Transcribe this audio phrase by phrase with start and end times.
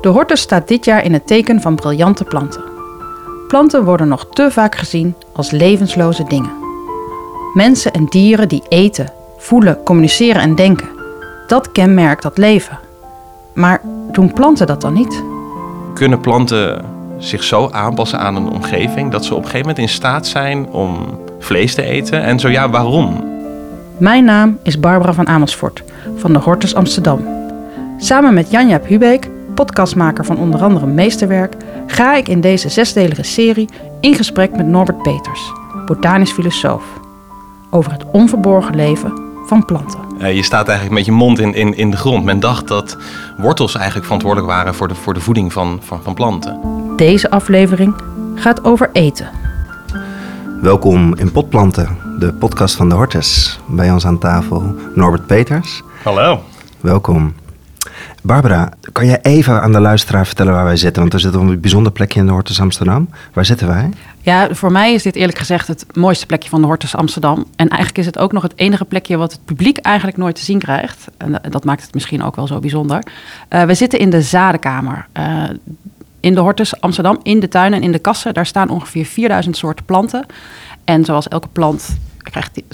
[0.00, 2.62] De hortus staat dit jaar in het teken van briljante planten.
[3.48, 6.50] Planten worden nog te vaak gezien als levensloze dingen.
[7.54, 10.88] Mensen en dieren die eten, voelen, communiceren en denken.
[11.46, 12.78] Dat kenmerkt dat leven.
[13.54, 13.80] Maar
[14.12, 15.22] doen planten dat dan niet?
[15.94, 16.84] Kunnen planten
[17.18, 20.68] zich zo aanpassen aan een omgeving dat ze op een gegeven moment in staat zijn
[20.70, 22.22] om vlees te eten?
[22.22, 23.28] En zo ja, waarom?
[23.96, 25.82] Mijn naam is Barbara van Amersfoort
[26.16, 27.24] van de Hortus Amsterdam.
[27.98, 29.30] Samen met Janja Hubeek,
[29.60, 31.56] podcastmaker van onder andere Meesterwerk,
[31.86, 33.68] ga ik in deze zesdelige serie
[34.00, 35.52] in gesprek met Norbert Peters,
[35.86, 36.84] botanisch filosoof,
[37.70, 39.12] over het onverborgen leven
[39.46, 39.98] van planten.
[40.18, 42.24] Uh, je staat eigenlijk met je mond in, in, in de grond.
[42.24, 42.96] Men dacht dat
[43.36, 46.60] wortels eigenlijk verantwoordelijk waren voor de, voor de voeding van, van, van planten.
[46.96, 47.94] Deze aflevering
[48.34, 49.28] gaat over eten.
[50.60, 53.60] Welkom in Potplanten, de podcast van de Hortus.
[53.66, 55.82] Bij ons aan tafel Norbert Peters.
[56.02, 56.42] Hallo.
[56.80, 57.34] Welkom.
[58.22, 61.00] Barbara, kan jij even aan de luisteraar vertellen waar wij zitten?
[61.00, 63.08] Want we zitten op een bijzonder plekje in de Hortus Amsterdam.
[63.32, 63.90] Waar zitten wij?
[64.20, 67.46] Ja, voor mij is dit eerlijk gezegd het mooiste plekje van de Hortus Amsterdam.
[67.56, 70.44] En eigenlijk is het ook nog het enige plekje wat het publiek eigenlijk nooit te
[70.44, 71.06] zien krijgt.
[71.16, 73.02] En dat maakt het misschien ook wel zo bijzonder.
[73.50, 75.06] Uh, we zitten in de Zadenkamer.
[75.18, 75.44] Uh,
[76.20, 78.34] in de Hortus Amsterdam, in de tuinen en in de kassen.
[78.34, 80.26] Daar staan ongeveer 4000 soorten planten.
[80.84, 82.64] En zoals elke plant krijgt die,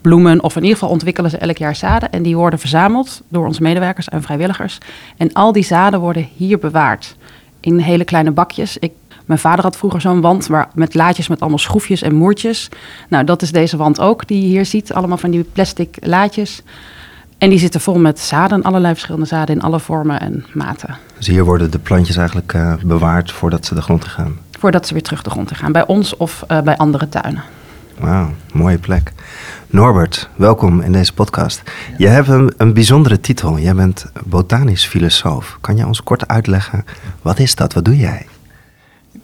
[0.00, 2.12] bloemen of in ieder geval ontwikkelen ze elk jaar zaden.
[2.12, 4.78] En die worden verzameld door onze medewerkers en vrijwilligers.
[5.16, 7.16] En al die zaden worden hier bewaard
[7.60, 8.78] in hele kleine bakjes.
[8.78, 8.92] Ik,
[9.24, 12.68] mijn vader had vroeger zo'n wand waar, met laadjes met allemaal schroefjes en moertjes.
[13.08, 14.92] Nou, dat is deze wand ook die je hier ziet.
[14.92, 16.62] Allemaal van die plastic laadjes.
[17.38, 20.96] En die zitten vol met zaden, allerlei verschillende zaden in alle vormen en maten.
[21.16, 24.38] Dus hier worden de plantjes eigenlijk uh, bewaard voordat ze de grond in gaan?
[24.58, 27.42] Voordat ze weer terug de grond in gaan, bij ons of uh, bij andere tuinen.
[27.98, 29.12] Wauw, mooie plek.
[29.66, 31.62] Norbert, welkom in deze podcast.
[31.98, 33.58] Je hebt een, een bijzondere titel.
[33.58, 35.58] Jij bent botanisch filosoof.
[35.60, 36.84] Kan je ons kort uitleggen,
[37.22, 37.72] wat is dat?
[37.72, 38.26] Wat doe jij?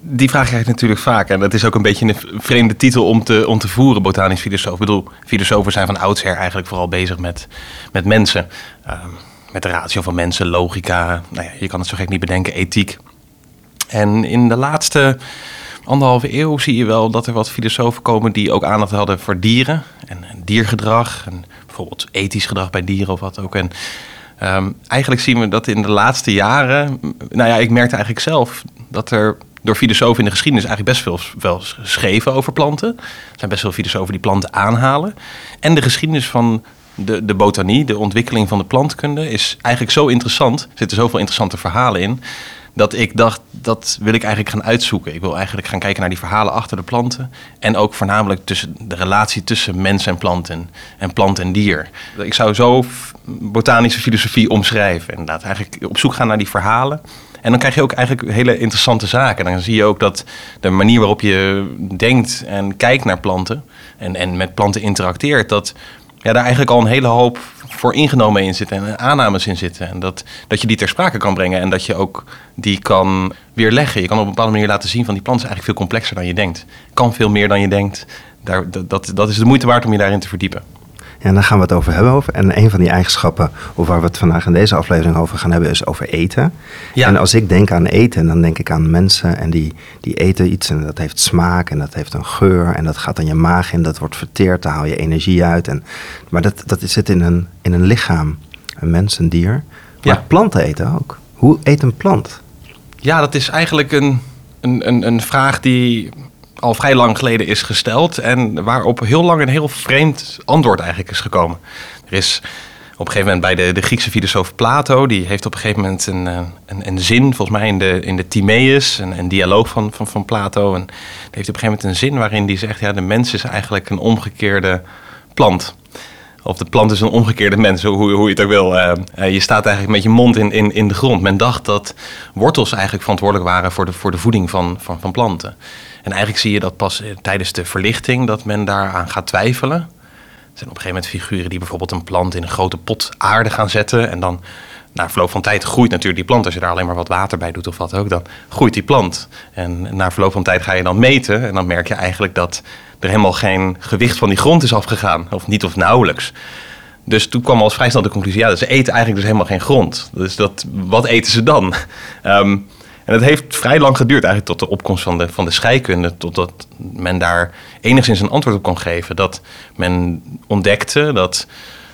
[0.00, 1.28] Die vraag krijg ik natuurlijk vaak.
[1.28, 4.40] En dat is ook een beetje een vreemde titel om te, om te voeren, botanisch
[4.40, 4.72] filosoof.
[4.72, 7.48] Ik bedoel, filosofen zijn van oudsher eigenlijk vooral bezig met,
[7.92, 8.48] met mensen.
[8.86, 9.04] Uh,
[9.52, 11.22] met de ratio van mensen, logica.
[11.28, 12.98] Nou ja, je kan het zo gek niet bedenken, ethiek.
[13.88, 15.18] En in de laatste
[15.84, 19.40] anderhalve eeuw zie je wel dat er wat filosofen komen die ook aandacht hadden voor
[19.40, 21.26] dieren en, diergedrag.
[21.26, 23.54] En bijvoorbeeld ethisch gedrag bij dieren of wat ook.
[23.54, 23.70] En
[24.42, 27.00] um, eigenlijk zien we dat in de laatste jaren.
[27.28, 31.02] Nou ja, ik merkte eigenlijk zelf dat er door filosofen in de geschiedenis eigenlijk best
[31.02, 32.96] veel wel geschreven over planten.
[32.96, 33.04] Er
[33.36, 35.14] zijn best veel filosofen die planten aanhalen.
[35.60, 36.64] En de geschiedenis van
[36.94, 40.62] de, de botanie, de ontwikkeling van de plantkunde, is eigenlijk zo interessant.
[40.62, 42.22] Er zitten zoveel interessante verhalen in
[42.80, 45.14] dat ik dacht, dat wil ik eigenlijk gaan uitzoeken.
[45.14, 47.32] Ik wil eigenlijk gaan kijken naar die verhalen achter de planten.
[47.58, 51.88] En ook voornamelijk tussen de relatie tussen mens en plant en, en plant en dier.
[52.18, 52.84] Ik zou zo
[53.24, 55.10] botanische filosofie omschrijven.
[55.10, 57.00] Inderdaad, eigenlijk op zoek gaan naar die verhalen.
[57.40, 59.44] En dan krijg je ook eigenlijk hele interessante zaken.
[59.44, 60.24] Dan zie je ook dat
[60.60, 61.66] de manier waarop je
[61.96, 63.64] denkt en kijkt naar planten
[63.98, 65.74] en, en met planten interacteert, dat
[66.18, 67.38] ja, daar eigenlijk al een hele hoop
[67.70, 69.88] voor ingenomen in zitten en aannames in zitten.
[69.88, 73.32] En dat, dat je die ter sprake kan brengen en dat je ook die kan
[73.52, 74.00] weerleggen.
[74.00, 76.14] Je kan op een bepaalde manier laten zien van die plant is eigenlijk veel complexer
[76.14, 76.64] dan je denkt.
[76.94, 78.06] Kan veel meer dan je denkt.
[78.44, 80.62] Daar, dat, dat is de moeite waard om je daarin te verdiepen.
[81.22, 82.12] Ja, daar gaan we het over hebben.
[82.12, 82.32] Over.
[82.32, 85.50] En een van die eigenschappen, of waar we het vandaag in deze aflevering over gaan
[85.50, 86.52] hebben, is over eten.
[86.94, 87.06] Ja.
[87.06, 90.52] En als ik denk aan eten, dan denk ik aan mensen en die, die eten
[90.52, 93.34] iets en dat heeft smaak en dat heeft een geur en dat gaat dan je
[93.34, 95.68] maag in, dat wordt verteerd, daar haal je energie uit.
[95.68, 95.84] En,
[96.28, 98.38] maar dat, dat zit in een, in een lichaam,
[98.78, 99.64] een mens, een dier.
[100.04, 100.24] Maar ja.
[100.26, 101.18] planten eten ook.
[101.34, 102.40] Hoe eet een plant?
[102.96, 104.20] Ja, dat is eigenlijk een,
[104.60, 106.10] een, een, een vraag die
[106.60, 108.18] al vrij lang geleden is gesteld.
[108.18, 111.58] En waarop heel lang een heel vreemd antwoord eigenlijk is gekomen.
[112.06, 112.42] Er is
[112.92, 115.82] op een gegeven moment bij de, de Griekse filosoof Plato, die heeft op een gegeven
[115.82, 119.28] moment een, eh, een, een zin, volgens mij in de, in de Timaeus, een, een
[119.28, 120.74] dialoog van, van, van Plato.
[120.74, 120.94] En die
[121.30, 123.90] heeft op een gegeven moment een zin waarin die zegt, ja, de mens is eigenlijk
[123.90, 124.82] een omgekeerde
[125.34, 125.74] plant.
[126.42, 128.76] Of de plant is een omgekeerde mens, hoe, hoe je het ook wil.
[128.76, 128.92] Uh,
[129.32, 131.22] je staat eigenlijk met je mond in, in, in de grond.
[131.22, 131.94] Men dacht dat
[132.34, 135.56] wortels eigenlijk verantwoordelijk waren voor de, voor de voeding van, van, van planten.
[136.02, 139.78] En eigenlijk zie je dat pas eh, tijdens de verlichting dat men daaraan gaat twijfelen.
[139.78, 143.08] Er zijn op een gegeven moment figuren die bijvoorbeeld een plant in een grote pot
[143.18, 144.10] aarde gaan zetten.
[144.10, 144.40] En dan
[144.92, 146.44] na verloop van tijd groeit natuurlijk die plant.
[146.44, 148.82] Als je daar alleen maar wat water bij doet of wat ook, dan groeit die
[148.82, 149.28] plant.
[149.52, 151.46] En na verloop van tijd ga je dan meten.
[151.46, 152.62] En dan merk je eigenlijk dat
[152.98, 155.26] er helemaal geen gewicht van die grond is afgegaan.
[155.30, 156.32] Of niet of nauwelijks.
[157.04, 159.60] Dus toen kwam al vrij snel de conclusie, ja, ze eten eigenlijk dus helemaal geen
[159.60, 160.10] grond.
[160.12, 161.74] Dus dat, wat eten ze dan?
[162.26, 162.66] Um,
[163.10, 166.16] En het heeft vrij lang geduurd eigenlijk tot de opkomst van de, van de scheikunde,
[166.16, 169.16] totdat men daar enigszins een antwoord op kon geven.
[169.16, 169.40] Dat
[169.76, 171.46] men ontdekte dat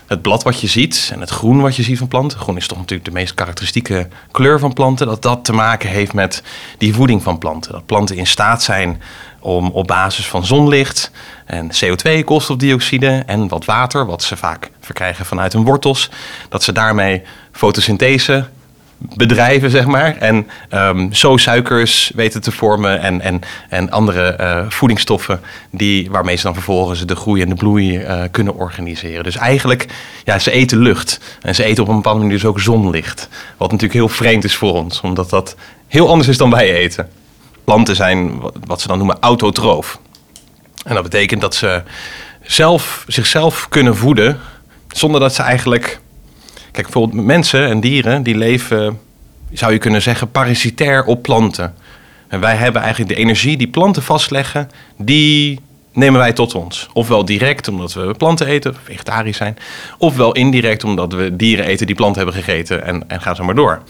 [0.06, 2.38] het blad wat je ziet en het groen wat je ziet van planten.
[2.38, 5.06] Groen is toch natuurlijk de meest karakteristieke kleur van planten.
[5.06, 6.42] Dat dat te maken heeft met
[6.78, 7.72] die voeding van planten.
[7.72, 9.02] Dat planten in staat zijn
[9.40, 11.10] om op basis van zonlicht
[11.46, 16.10] en CO2, koolstofdioxide en wat water, wat ze vaak verkrijgen vanuit hun wortels,
[16.48, 17.22] dat ze daarmee
[17.52, 18.48] fotosynthese
[18.98, 20.16] bedrijven, zeg maar.
[20.16, 25.40] En um, zo suikers weten te vormen en, en, en andere uh, voedingsstoffen
[25.70, 29.24] die, waarmee ze dan vervolgens de groei en de bloei uh, kunnen organiseren.
[29.24, 29.86] Dus eigenlijk,
[30.24, 31.20] ja, ze eten lucht.
[31.42, 33.28] En ze eten op een bepaalde manier dus ook zonlicht.
[33.56, 35.56] Wat natuurlijk heel vreemd is voor ons, omdat dat
[35.86, 37.08] heel anders is dan wij eten.
[37.64, 39.98] Planten zijn wat ze dan noemen autotroof.
[40.84, 41.82] En dat betekent dat ze
[42.42, 44.40] zelf, zichzelf kunnen voeden
[44.88, 46.00] zonder dat ze eigenlijk
[46.76, 49.00] Kijk, bijvoorbeeld mensen en dieren die leven,
[49.52, 51.74] zou je kunnen zeggen, parasitair op planten.
[52.28, 55.60] En wij hebben eigenlijk de energie die planten vastleggen, die
[55.92, 56.88] nemen wij tot ons.
[56.92, 59.56] Ofwel direct omdat we planten eten, vegetarisch zijn.
[59.98, 63.54] Ofwel indirect omdat we dieren eten die planten hebben gegeten en, en gaan zo maar
[63.54, 63.82] door.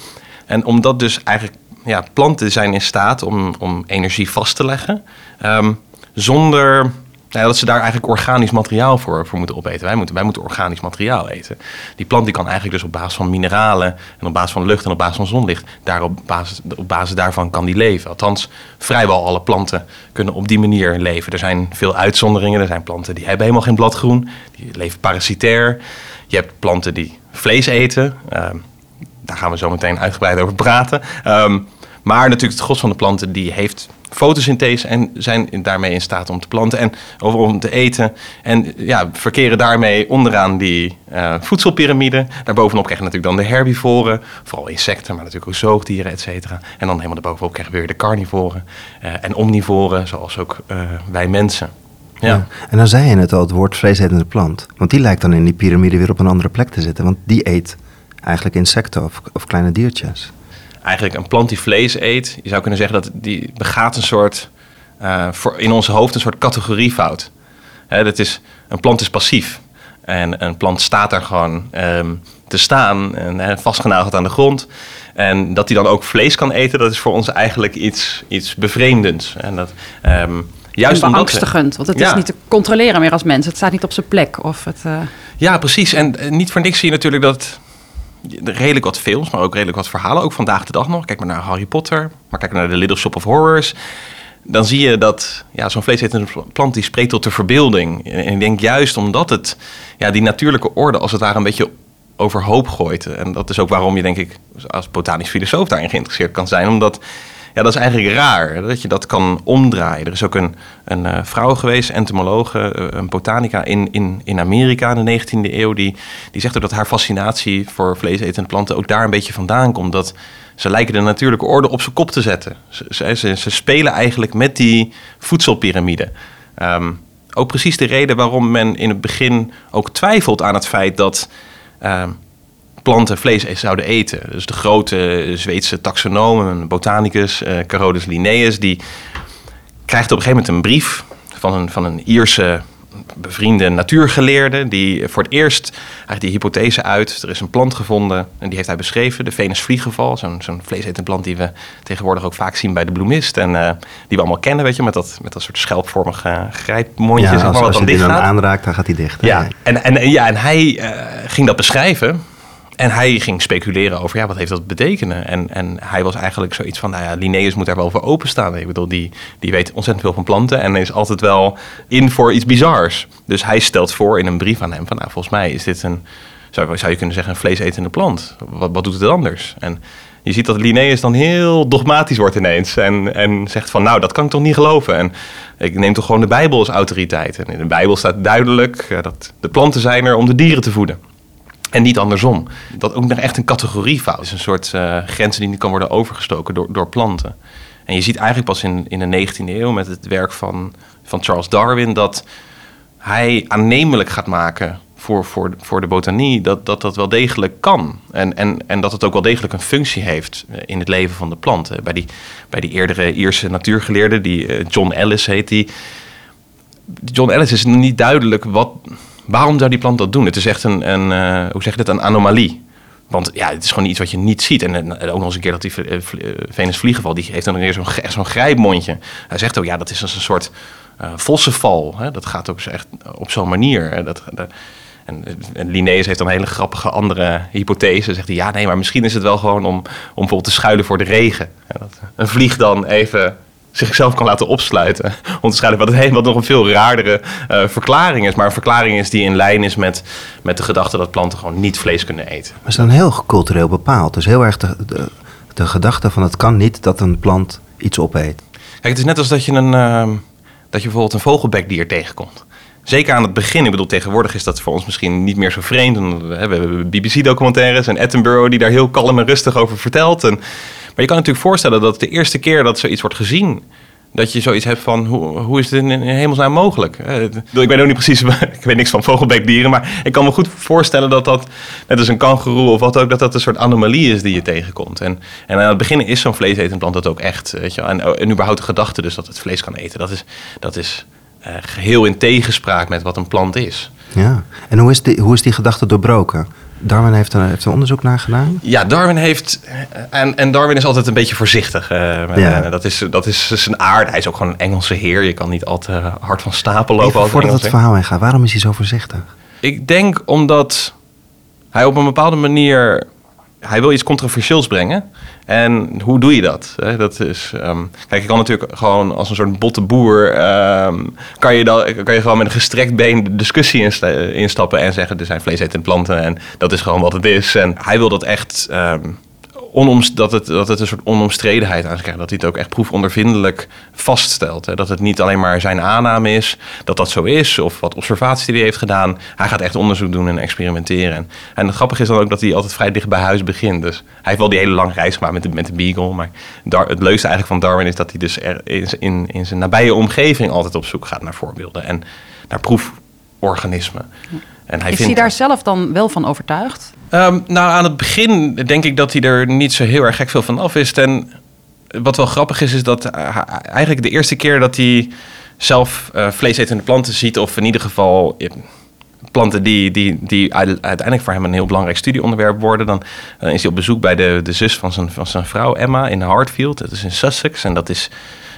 [0.47, 5.05] En omdat dus eigenlijk ja, planten zijn in staat om, om energie vast te leggen.
[5.45, 5.81] Um,
[6.15, 6.91] zonder
[7.31, 9.87] nou, dat ze daar eigenlijk organisch materiaal voor, voor moeten opeten.
[9.87, 11.59] Wij moeten, wij moeten organisch materiaal eten.
[11.97, 14.85] Die plant die kan eigenlijk dus op basis van mineralen en op basis van lucht
[14.85, 18.11] en op basis van zonlicht, daar op, basis, op basis daarvan kan die leven.
[18.11, 21.33] Althans, vrijwel alle planten kunnen op die manier leven.
[21.33, 22.61] Er zijn veel uitzonderingen.
[22.61, 25.81] Er zijn planten die hebben helemaal geen bladgroen, die leven parasitair.
[26.27, 28.17] Je hebt planten die vlees eten.
[28.29, 28.57] Ehm,
[29.21, 31.03] daar gaan we zo meteen uitgebreid over praten.
[31.25, 31.59] Ehm,
[32.07, 36.31] maar natuurlijk het gros van de planten die heeft fotosynthese en zijn daarmee in staat
[36.31, 36.93] om te planten en
[37.23, 38.13] om te eten.
[38.43, 42.27] En ja, verkeren daarmee onderaan die uh, voedselpiramide.
[42.45, 46.61] Daarbovenop krijg je natuurlijk dan de herbivoren, vooral insecten, maar natuurlijk ook zoogdieren, et cetera.
[46.79, 48.65] En dan helemaal daarbovenop krijg je weer de carnivoren
[49.05, 50.57] uh, en omnivoren, zoals ook
[51.11, 51.71] wij mensen.
[52.21, 52.47] Ja.
[52.71, 54.67] En dan zei je net al het woord vleesetende plant.
[54.77, 57.05] Want die lijkt dan in die piramide weer op een andere plek te zitten.
[57.05, 57.77] Want die eet
[58.25, 60.33] eigenlijk insecten of, of kleine diertjes
[60.87, 64.49] eigenlijk een plant die vlees eet, je zou kunnen zeggen dat die begaat een soort,
[65.03, 67.31] uh, voor in ons hoofd een soort categoriefout.
[67.87, 69.61] Hè, dat is, een plant is passief.
[70.01, 74.67] En een plant staat daar gewoon um, te staan en hè, vastgenageld aan de grond.
[75.15, 78.55] En dat hij dan ook vlees kan eten, dat is voor ons eigenlijk iets, iets
[78.55, 79.35] bevreemdends.
[79.37, 79.73] En dat,
[80.07, 83.47] um, juist en beangstigend, want het is niet te controleren meer als mens.
[83.47, 84.45] Het staat niet op zijn plek.
[84.45, 84.99] Of het, uh...
[85.37, 85.93] Ja, precies.
[85.93, 87.59] En niet voor niks zie je natuurlijk dat
[88.45, 90.23] redelijk wat films, maar ook redelijk wat verhalen.
[90.23, 91.05] Ook vandaag de dag nog.
[91.05, 93.75] Kijk maar naar Harry Potter, maar kijk naar The Little Shop of Horrors.
[94.43, 98.13] Dan zie je dat ja, zo'n vleesetende plant die spreekt tot de verbeelding.
[98.13, 99.57] En ik denk juist omdat het
[99.99, 101.71] ja, die natuurlijke orde als het ware een beetje
[102.17, 103.07] overhoop gooit.
[103.07, 106.69] En dat is ook waarom je denk ik als botanisch filosoof daarin geïnteresseerd kan zijn.
[106.69, 107.01] Omdat
[107.57, 110.07] ja, dat is eigenlijk raar dat je dat kan omdraaien.
[110.07, 110.55] Er is ook een,
[110.85, 115.53] een uh, vrouw geweest, entomologe, uh, een botanica in, in, in Amerika in de 19e
[115.55, 115.73] eeuw.
[115.73, 115.97] Die,
[116.31, 119.93] die zegt dat haar fascinatie voor vleesetende planten ook daar een beetje vandaan komt.
[119.93, 120.15] Dat
[120.55, 122.57] ze lijken de natuurlijke orde op zijn kop te zetten.
[122.91, 126.13] Ze, ze, spelen eigenlijk met die voedselpiramide.
[126.63, 127.01] Um,
[127.35, 131.29] ook precies de reden waarom men in het begin ook twijfelt aan het feit dat.
[131.85, 132.19] Um,
[132.87, 134.21] planten vlees zouden eten.
[134.31, 138.81] Dus de grote Zweedse taxonoom, een botanicus, uh, Carolus Linnaeus, die
[139.85, 141.05] krijgt op een gegeven moment een brief
[141.39, 142.61] van een, van een Ierse
[143.15, 147.23] bevriende natuurgeleerde die voor het eerst eigenlijk die hypothese uit.
[147.23, 150.17] Er is een plant gevonden en die heeft hij beschreven, de venusvliegenval.
[150.17, 151.51] Zo'n zo'n vleesetende plant die we
[151.83, 153.37] tegenwoordig ook vaak zien bij de bloemist.
[153.37, 157.27] En uh, die we allemaal kennen, weet je, met dat, met dat soort schelpvormige grijpmondje.
[157.27, 159.23] Ja, zeg maar, als, als je die dan aanraakt, dan gaat hij dicht.
[159.23, 160.91] Ja, en, en, ja, en hij uh,
[161.27, 162.35] ging dat beschrijven.
[162.77, 165.27] En hij ging speculeren over, ja, wat heeft dat betekenen?
[165.27, 168.57] En, en hij was eigenlijk zoiets van, nou ja, Linnaeus moet daar wel voor openstaan.
[168.57, 172.33] Ik bedoel, die, die weet ontzettend veel van planten en is altijd wel in voor
[172.33, 173.07] iets bizars.
[173.25, 175.83] Dus hij stelt voor in een brief aan hem van, nou, volgens mij is dit
[175.83, 176.05] een,
[176.51, 178.37] zou, zou je kunnen zeggen, een vleesetende plant.
[178.49, 179.55] Wat, wat doet het anders?
[179.59, 179.83] En
[180.23, 182.77] je ziet dat Linnaeus dan heel dogmatisch wordt ineens.
[182.77, 184.97] En, en zegt van, nou, dat kan ik toch niet geloven.
[184.97, 185.13] En
[185.59, 187.39] ik neem toch gewoon de Bijbel als autoriteit.
[187.39, 190.71] En in de Bijbel staat duidelijk dat de planten zijn er om de dieren te
[190.71, 190.99] voeden.
[191.77, 192.47] En niet andersom.
[192.79, 194.33] Dat ook nog echt een categoriefout is.
[194.33, 197.37] Een soort uh, grenzen die niet kan worden overgestoken door, door planten.
[197.85, 201.25] En je ziet eigenlijk pas in, in de 19e eeuw met het werk van, van
[201.25, 202.25] Charles Darwin dat
[202.99, 208.01] hij aannemelijk gaat maken voor, voor, voor de botanie dat, dat dat wel degelijk kan.
[208.11, 211.17] En, en, en dat het ook wel degelijk een functie heeft eh, in het leven
[211.17, 211.85] van de planten.
[211.85, 212.05] Bij die,
[212.51, 215.69] bij die eerdere Ierse natuurgeleerde, die uh, John Ellis heet die.
[217.05, 218.71] John Ellis is niet duidelijk wat,
[219.27, 220.25] Waarom zou die plant dat doen?
[220.25, 222.65] Het is echt een, een uh, hoe zeg je dat, een anomalie.
[223.09, 224.63] Want ja, het is gewoon iets wat je niet ziet.
[224.63, 226.01] En, ook nog eens een keer dat die uh,
[226.49, 228.99] Venus vliegenval, die heeft dan weer zo'n zo'n grijpmondje.
[229.29, 230.51] Hij zegt ook, ja, dat is als een soort
[231.01, 231.95] uh, vossenval.
[231.99, 232.11] Hè?
[232.11, 234.05] Dat gaat ook echt op zo'n manier.
[234.05, 234.51] Dat, dat,
[235.05, 238.15] En, Linnaeus heeft dan hele grappige andere hypothese.
[238.15, 240.85] Zegt hij, ja nee, maar misschien is het wel gewoon om, om bijvoorbeeld te schuilen
[240.85, 241.51] voor de regen.
[241.79, 243.37] dat een vlieg dan even
[243.77, 245.13] zichzelf kan laten opsluiten.
[245.41, 248.35] Om te schuilen, wat, het, wat nog een veel raardere uh, verklaring is.
[248.35, 250.03] Maar een verklaring is die in lijn is met,
[250.43, 252.55] met de gedachte dat planten gewoon niet vlees kunnen eten.
[252.63, 254.15] Maar ze zijn heel cultureel bepaald.
[254.15, 255.09] Dus heel erg de, de,
[255.55, 258.43] de gedachte van het kan niet dat een plant iets opeet.
[258.51, 260.03] Kijk, het is net als dat je, een, uh,
[260.71, 262.45] dat je bijvoorbeeld een vogelbekdier tegenkomt.
[262.83, 263.65] Zeker aan het begin.
[263.65, 266.23] Ik bedoel, tegenwoordig is dat voor ons misschien niet meer zo vreemd.
[266.23, 270.25] We hebben BBC-documentaires en Attenborough die daar heel kalm en rustig over vertelt.
[270.25, 270.41] En,
[271.03, 273.63] je kan natuurlijk voorstellen dat de eerste keer dat zoiets wordt gezien,
[274.13, 276.99] dat je zoiets hebt van hoe, hoe is het in, in hemelsnaam mogelijk?
[277.53, 278.23] Ik weet ook niet precies,
[278.59, 281.47] ik weet niks van vogelbekdieren, maar ik kan me goed voorstellen dat dat,
[281.89, 284.43] net als een kangeroe of wat ook, dat dat een soort anomalie is die je
[284.43, 285.01] tegenkomt.
[285.01, 287.55] En, en aan het begin is zo'n vleesetend plant dat ook echt.
[287.61, 290.25] Weet je, en, en überhaupt de gedachte dus dat het vlees kan eten, dat is,
[290.61, 291.07] dat is
[291.47, 293.91] uh, geheel in tegenspraak met wat een plant is.
[294.13, 296.47] Ja, en hoe is die, hoe is die gedachte doorbroken?
[296.79, 298.59] Darwin heeft er, heeft er onderzoek naar gedaan?
[298.63, 299.61] Ja, Darwin heeft.
[300.11, 301.93] En, en Darwin is altijd een beetje voorzichtig.
[301.93, 302.61] Uh, ja.
[302.61, 304.09] dat, is, dat is zijn aard.
[304.09, 305.23] Hij is ook gewoon een Engelse heer.
[305.23, 307.19] Je kan niet altijd hard van stapel lopen.
[307.19, 309.19] Even voordat het verhaal heen gaat, waarom is hij zo voorzichtig?
[309.61, 310.95] Ik denk omdat
[311.71, 313.07] hij op een bepaalde manier
[313.61, 315.11] hij wil iets controversieels brengen.
[315.47, 316.75] En hoe doe je dat?
[316.99, 320.45] dat is, ehm, kijk, je kan natuurlijk gewoon als een soort botte boer...
[320.85, 323.83] Um, kan, je dan, kan je gewoon met een gestrekt been de discussie
[324.33, 324.79] instappen...
[324.79, 327.55] en zeggen, er zijn vleesetende planten en dat is gewoon wat het is.
[327.55, 328.69] En hij wil dat echt...
[328.71, 329.19] Um,
[330.15, 331.97] dat, het, dat het een soort onomstredenheid aan.
[331.97, 334.67] Dat hij het ook echt proefondervindelijk vaststelt.
[334.67, 334.75] Hè.
[334.75, 338.47] Dat het niet alleen maar zijn aanname is dat dat zo is, of wat observaties
[338.47, 339.19] die hij heeft gedaan.
[339.37, 341.31] Hij gaat echt onderzoek doen en experimenteren.
[341.55, 343.83] En het grappige is dan ook dat hij altijd vrij dicht bij huis begint.
[343.83, 346.15] Dus hij heeft wel die hele lange reis gemaakt met de, met de Beagle.
[346.15, 346.31] Maar
[346.71, 348.61] het leukste eigenlijk van Darwin is dat hij dus er
[348.99, 352.03] in, in zijn nabije omgeving altijd op zoek gaat naar voorbeelden en
[352.49, 354.11] naar proeforganismen.
[354.67, 356.93] En hij is hij daar zelf dan wel van overtuigd?
[357.11, 360.31] Um, nou, aan het begin denk ik dat hij er niet zo heel erg gek
[360.31, 360.93] veel van af is.
[360.93, 361.33] En
[362.03, 365.11] wat wel grappig is, is dat uh, eigenlijk de eerste keer dat hij
[365.57, 368.37] zelf uh, vleesetende planten ziet, of in ieder geval
[369.33, 373.03] planten die, die, die uiteindelijk voor hem een heel belangrijk studieonderwerp worden, dan
[373.41, 376.21] is hij op bezoek bij de, de zus van zijn, van zijn vrouw Emma in
[376.21, 376.79] Hartfield.
[376.79, 378.09] Dat is in Sussex en dat is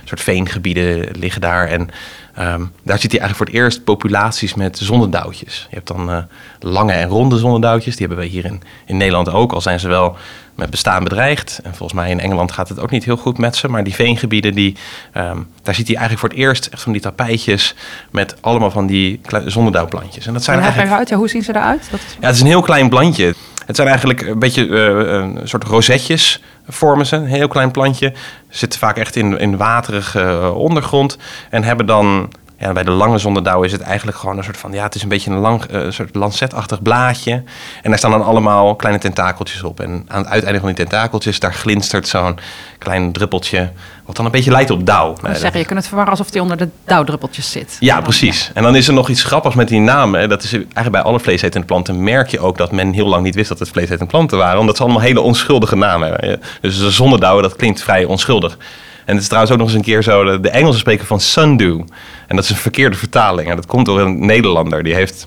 [0.00, 1.68] een soort veengebieden liggen daar.
[1.68, 1.90] En
[2.38, 5.66] Ehm, daar ziet hij eigenlijk voor het eerst populaties met zonnedauwtjes.
[5.70, 6.18] Je hebt dan uh,
[6.60, 7.96] lange en ronde zonnedauwtjes.
[7.96, 9.52] Die hebben we hier in, in Nederland ook.
[9.52, 10.16] Al zijn ze wel
[10.54, 11.60] met bestaan bedreigd.
[11.62, 13.68] En volgens mij in Engeland gaat het ook niet heel goed met ze.
[13.68, 14.76] Maar die veengebieden, die,
[15.16, 17.74] um, daar ziet hij eigenlijk voor het eerst echt van die tapijtjes
[18.10, 20.26] met allemaal van die zonnedauwplantjes.
[20.26, 20.92] En dat zijn en eigenlijk...
[20.92, 21.88] uit, ja, hoe zien ze eruit?
[21.90, 22.16] Dat is...
[22.20, 23.34] Ja, het is een heel klein plantje.
[23.68, 27.16] Het zijn eigenlijk een beetje uh, een soort rozetjes vormen ze.
[27.16, 28.12] Een heel klein plantje.
[28.48, 31.18] Zitten vaak echt in, in waterige uh, ondergrond.
[31.50, 34.72] En hebben dan ja, bij de lange zonderdauw is het eigenlijk gewoon een soort van...
[34.72, 37.32] ja, het is een beetje een lang, uh, soort lancetachtig blaadje.
[37.82, 39.80] En daar staan dan allemaal kleine tentakeltjes op.
[39.80, 41.40] En aan het uiteinde van die tentakeltjes...
[41.40, 42.38] daar glinstert zo'n
[42.78, 43.70] klein druppeltje...
[44.04, 45.12] wat dan een beetje lijkt op dauw.
[45.12, 47.76] Ik zeggen, je kunt het verwarren alsof die onder de dauwdruppeltjes zit.
[47.80, 48.50] Ja, precies.
[48.54, 50.28] En dan is er nog iets grappigs met die namen.
[50.28, 52.58] Dat is eigenlijk bij alle vleesetende planten merk je ook...
[52.58, 54.60] dat men heel lang niet wist dat het vleesetende planten waren.
[54.60, 56.40] Omdat ze allemaal hele onschuldige namen hebben.
[56.60, 58.56] Dus de zonderdauw, dat klinkt vrij onschuldig.
[59.08, 61.80] En het is trouwens ook nog eens een keer zo, de Engelsen spreken van sundew.
[62.26, 63.50] En dat is een verkeerde vertaling.
[63.50, 64.82] En dat komt door een Nederlander.
[64.82, 65.26] Die heeft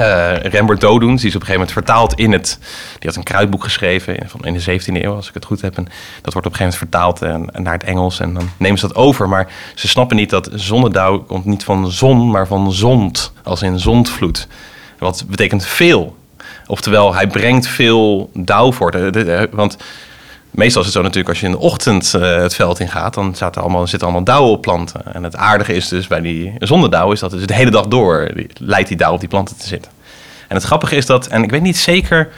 [0.00, 2.58] uh, Rembert Dodoens, die is op een gegeven moment vertaald in het...
[2.98, 5.76] Die had een kruidboek geschreven in, de 17e eeuw, als ik het goed heb.
[5.76, 5.88] En
[6.22, 8.20] dat wordt op een gegeven moment vertaald uh, naar het Engels.
[8.20, 9.28] En dan nemen ze dat over.
[9.28, 13.32] Maar ze snappen niet dat zonnedauw komt niet van zon, maar van zond.
[13.42, 14.48] Als in zondvloed.
[14.98, 16.16] Wat betekent veel.
[16.66, 18.96] Oftewel, hij brengt veel dauw voort.
[19.50, 19.76] Want
[20.52, 23.14] Meestal is het zo natuurlijk als je in de ochtend uh, het veld in gaat,
[23.14, 25.14] dan allemaal, zitten allemaal dauwen op planten.
[25.14, 28.30] En het aardige is dus bij die zonnedauw is dat dus de hele dag door
[28.58, 29.90] leidt die dauw op die planten te zitten.
[30.48, 32.28] En het grappige is dat, en ik weet niet zeker,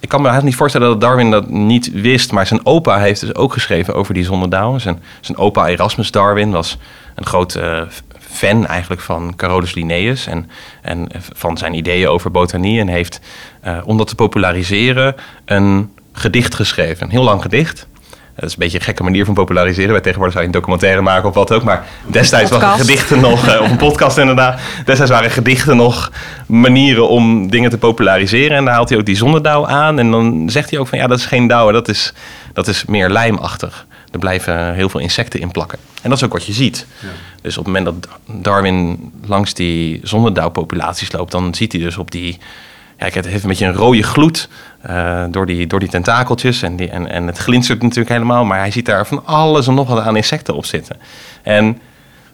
[0.00, 3.20] ik kan me eigenlijk niet voorstellen dat Darwin dat niet wist, maar zijn opa heeft
[3.20, 4.78] dus ook geschreven over die zonnedauw.
[4.78, 6.78] Zijn, zijn opa Erasmus Darwin was
[7.14, 7.82] een groot uh,
[8.18, 10.50] fan eigenlijk van Carolus Linnaeus en,
[10.82, 12.80] en van zijn ideeën over botanie.
[12.80, 13.20] En heeft,
[13.64, 15.14] uh, om dat te populariseren,
[15.44, 17.04] een gedicht geschreven.
[17.04, 17.86] Een heel lang gedicht.
[18.34, 19.90] Dat is een beetje een gekke manier van populariseren.
[19.90, 21.62] Wij tegenwoordig zou je een documentaire maken of wat ook.
[21.62, 24.60] Maar destijds waren gedichten nog, eh, of een podcast inderdaad.
[24.84, 26.12] Destijds waren gedichten nog
[26.46, 28.56] manieren om dingen te populariseren.
[28.56, 29.98] En dan haalt hij ook die zonnedauw aan.
[29.98, 32.12] En dan zegt hij ook van ja, dat is geen dauw, dat is,
[32.52, 33.86] dat is meer lijmachtig.
[34.10, 35.78] Er blijven heel veel insecten in plakken.
[36.02, 36.86] En dat is ook wat je ziet.
[37.00, 37.08] Ja.
[37.42, 38.08] Dus op het moment dat
[38.42, 42.38] Darwin langs die zonnedauwpopulaties loopt, dan ziet hij dus op die
[43.02, 44.48] Kijk, het heeft een beetje een rode gloed
[44.90, 46.62] uh, door, die, door die tentakeltjes.
[46.62, 48.44] En, die, en, en het glinstert natuurlijk helemaal.
[48.44, 50.96] Maar hij ziet daar van alles en nog wat aan insecten op zitten.
[51.42, 51.78] En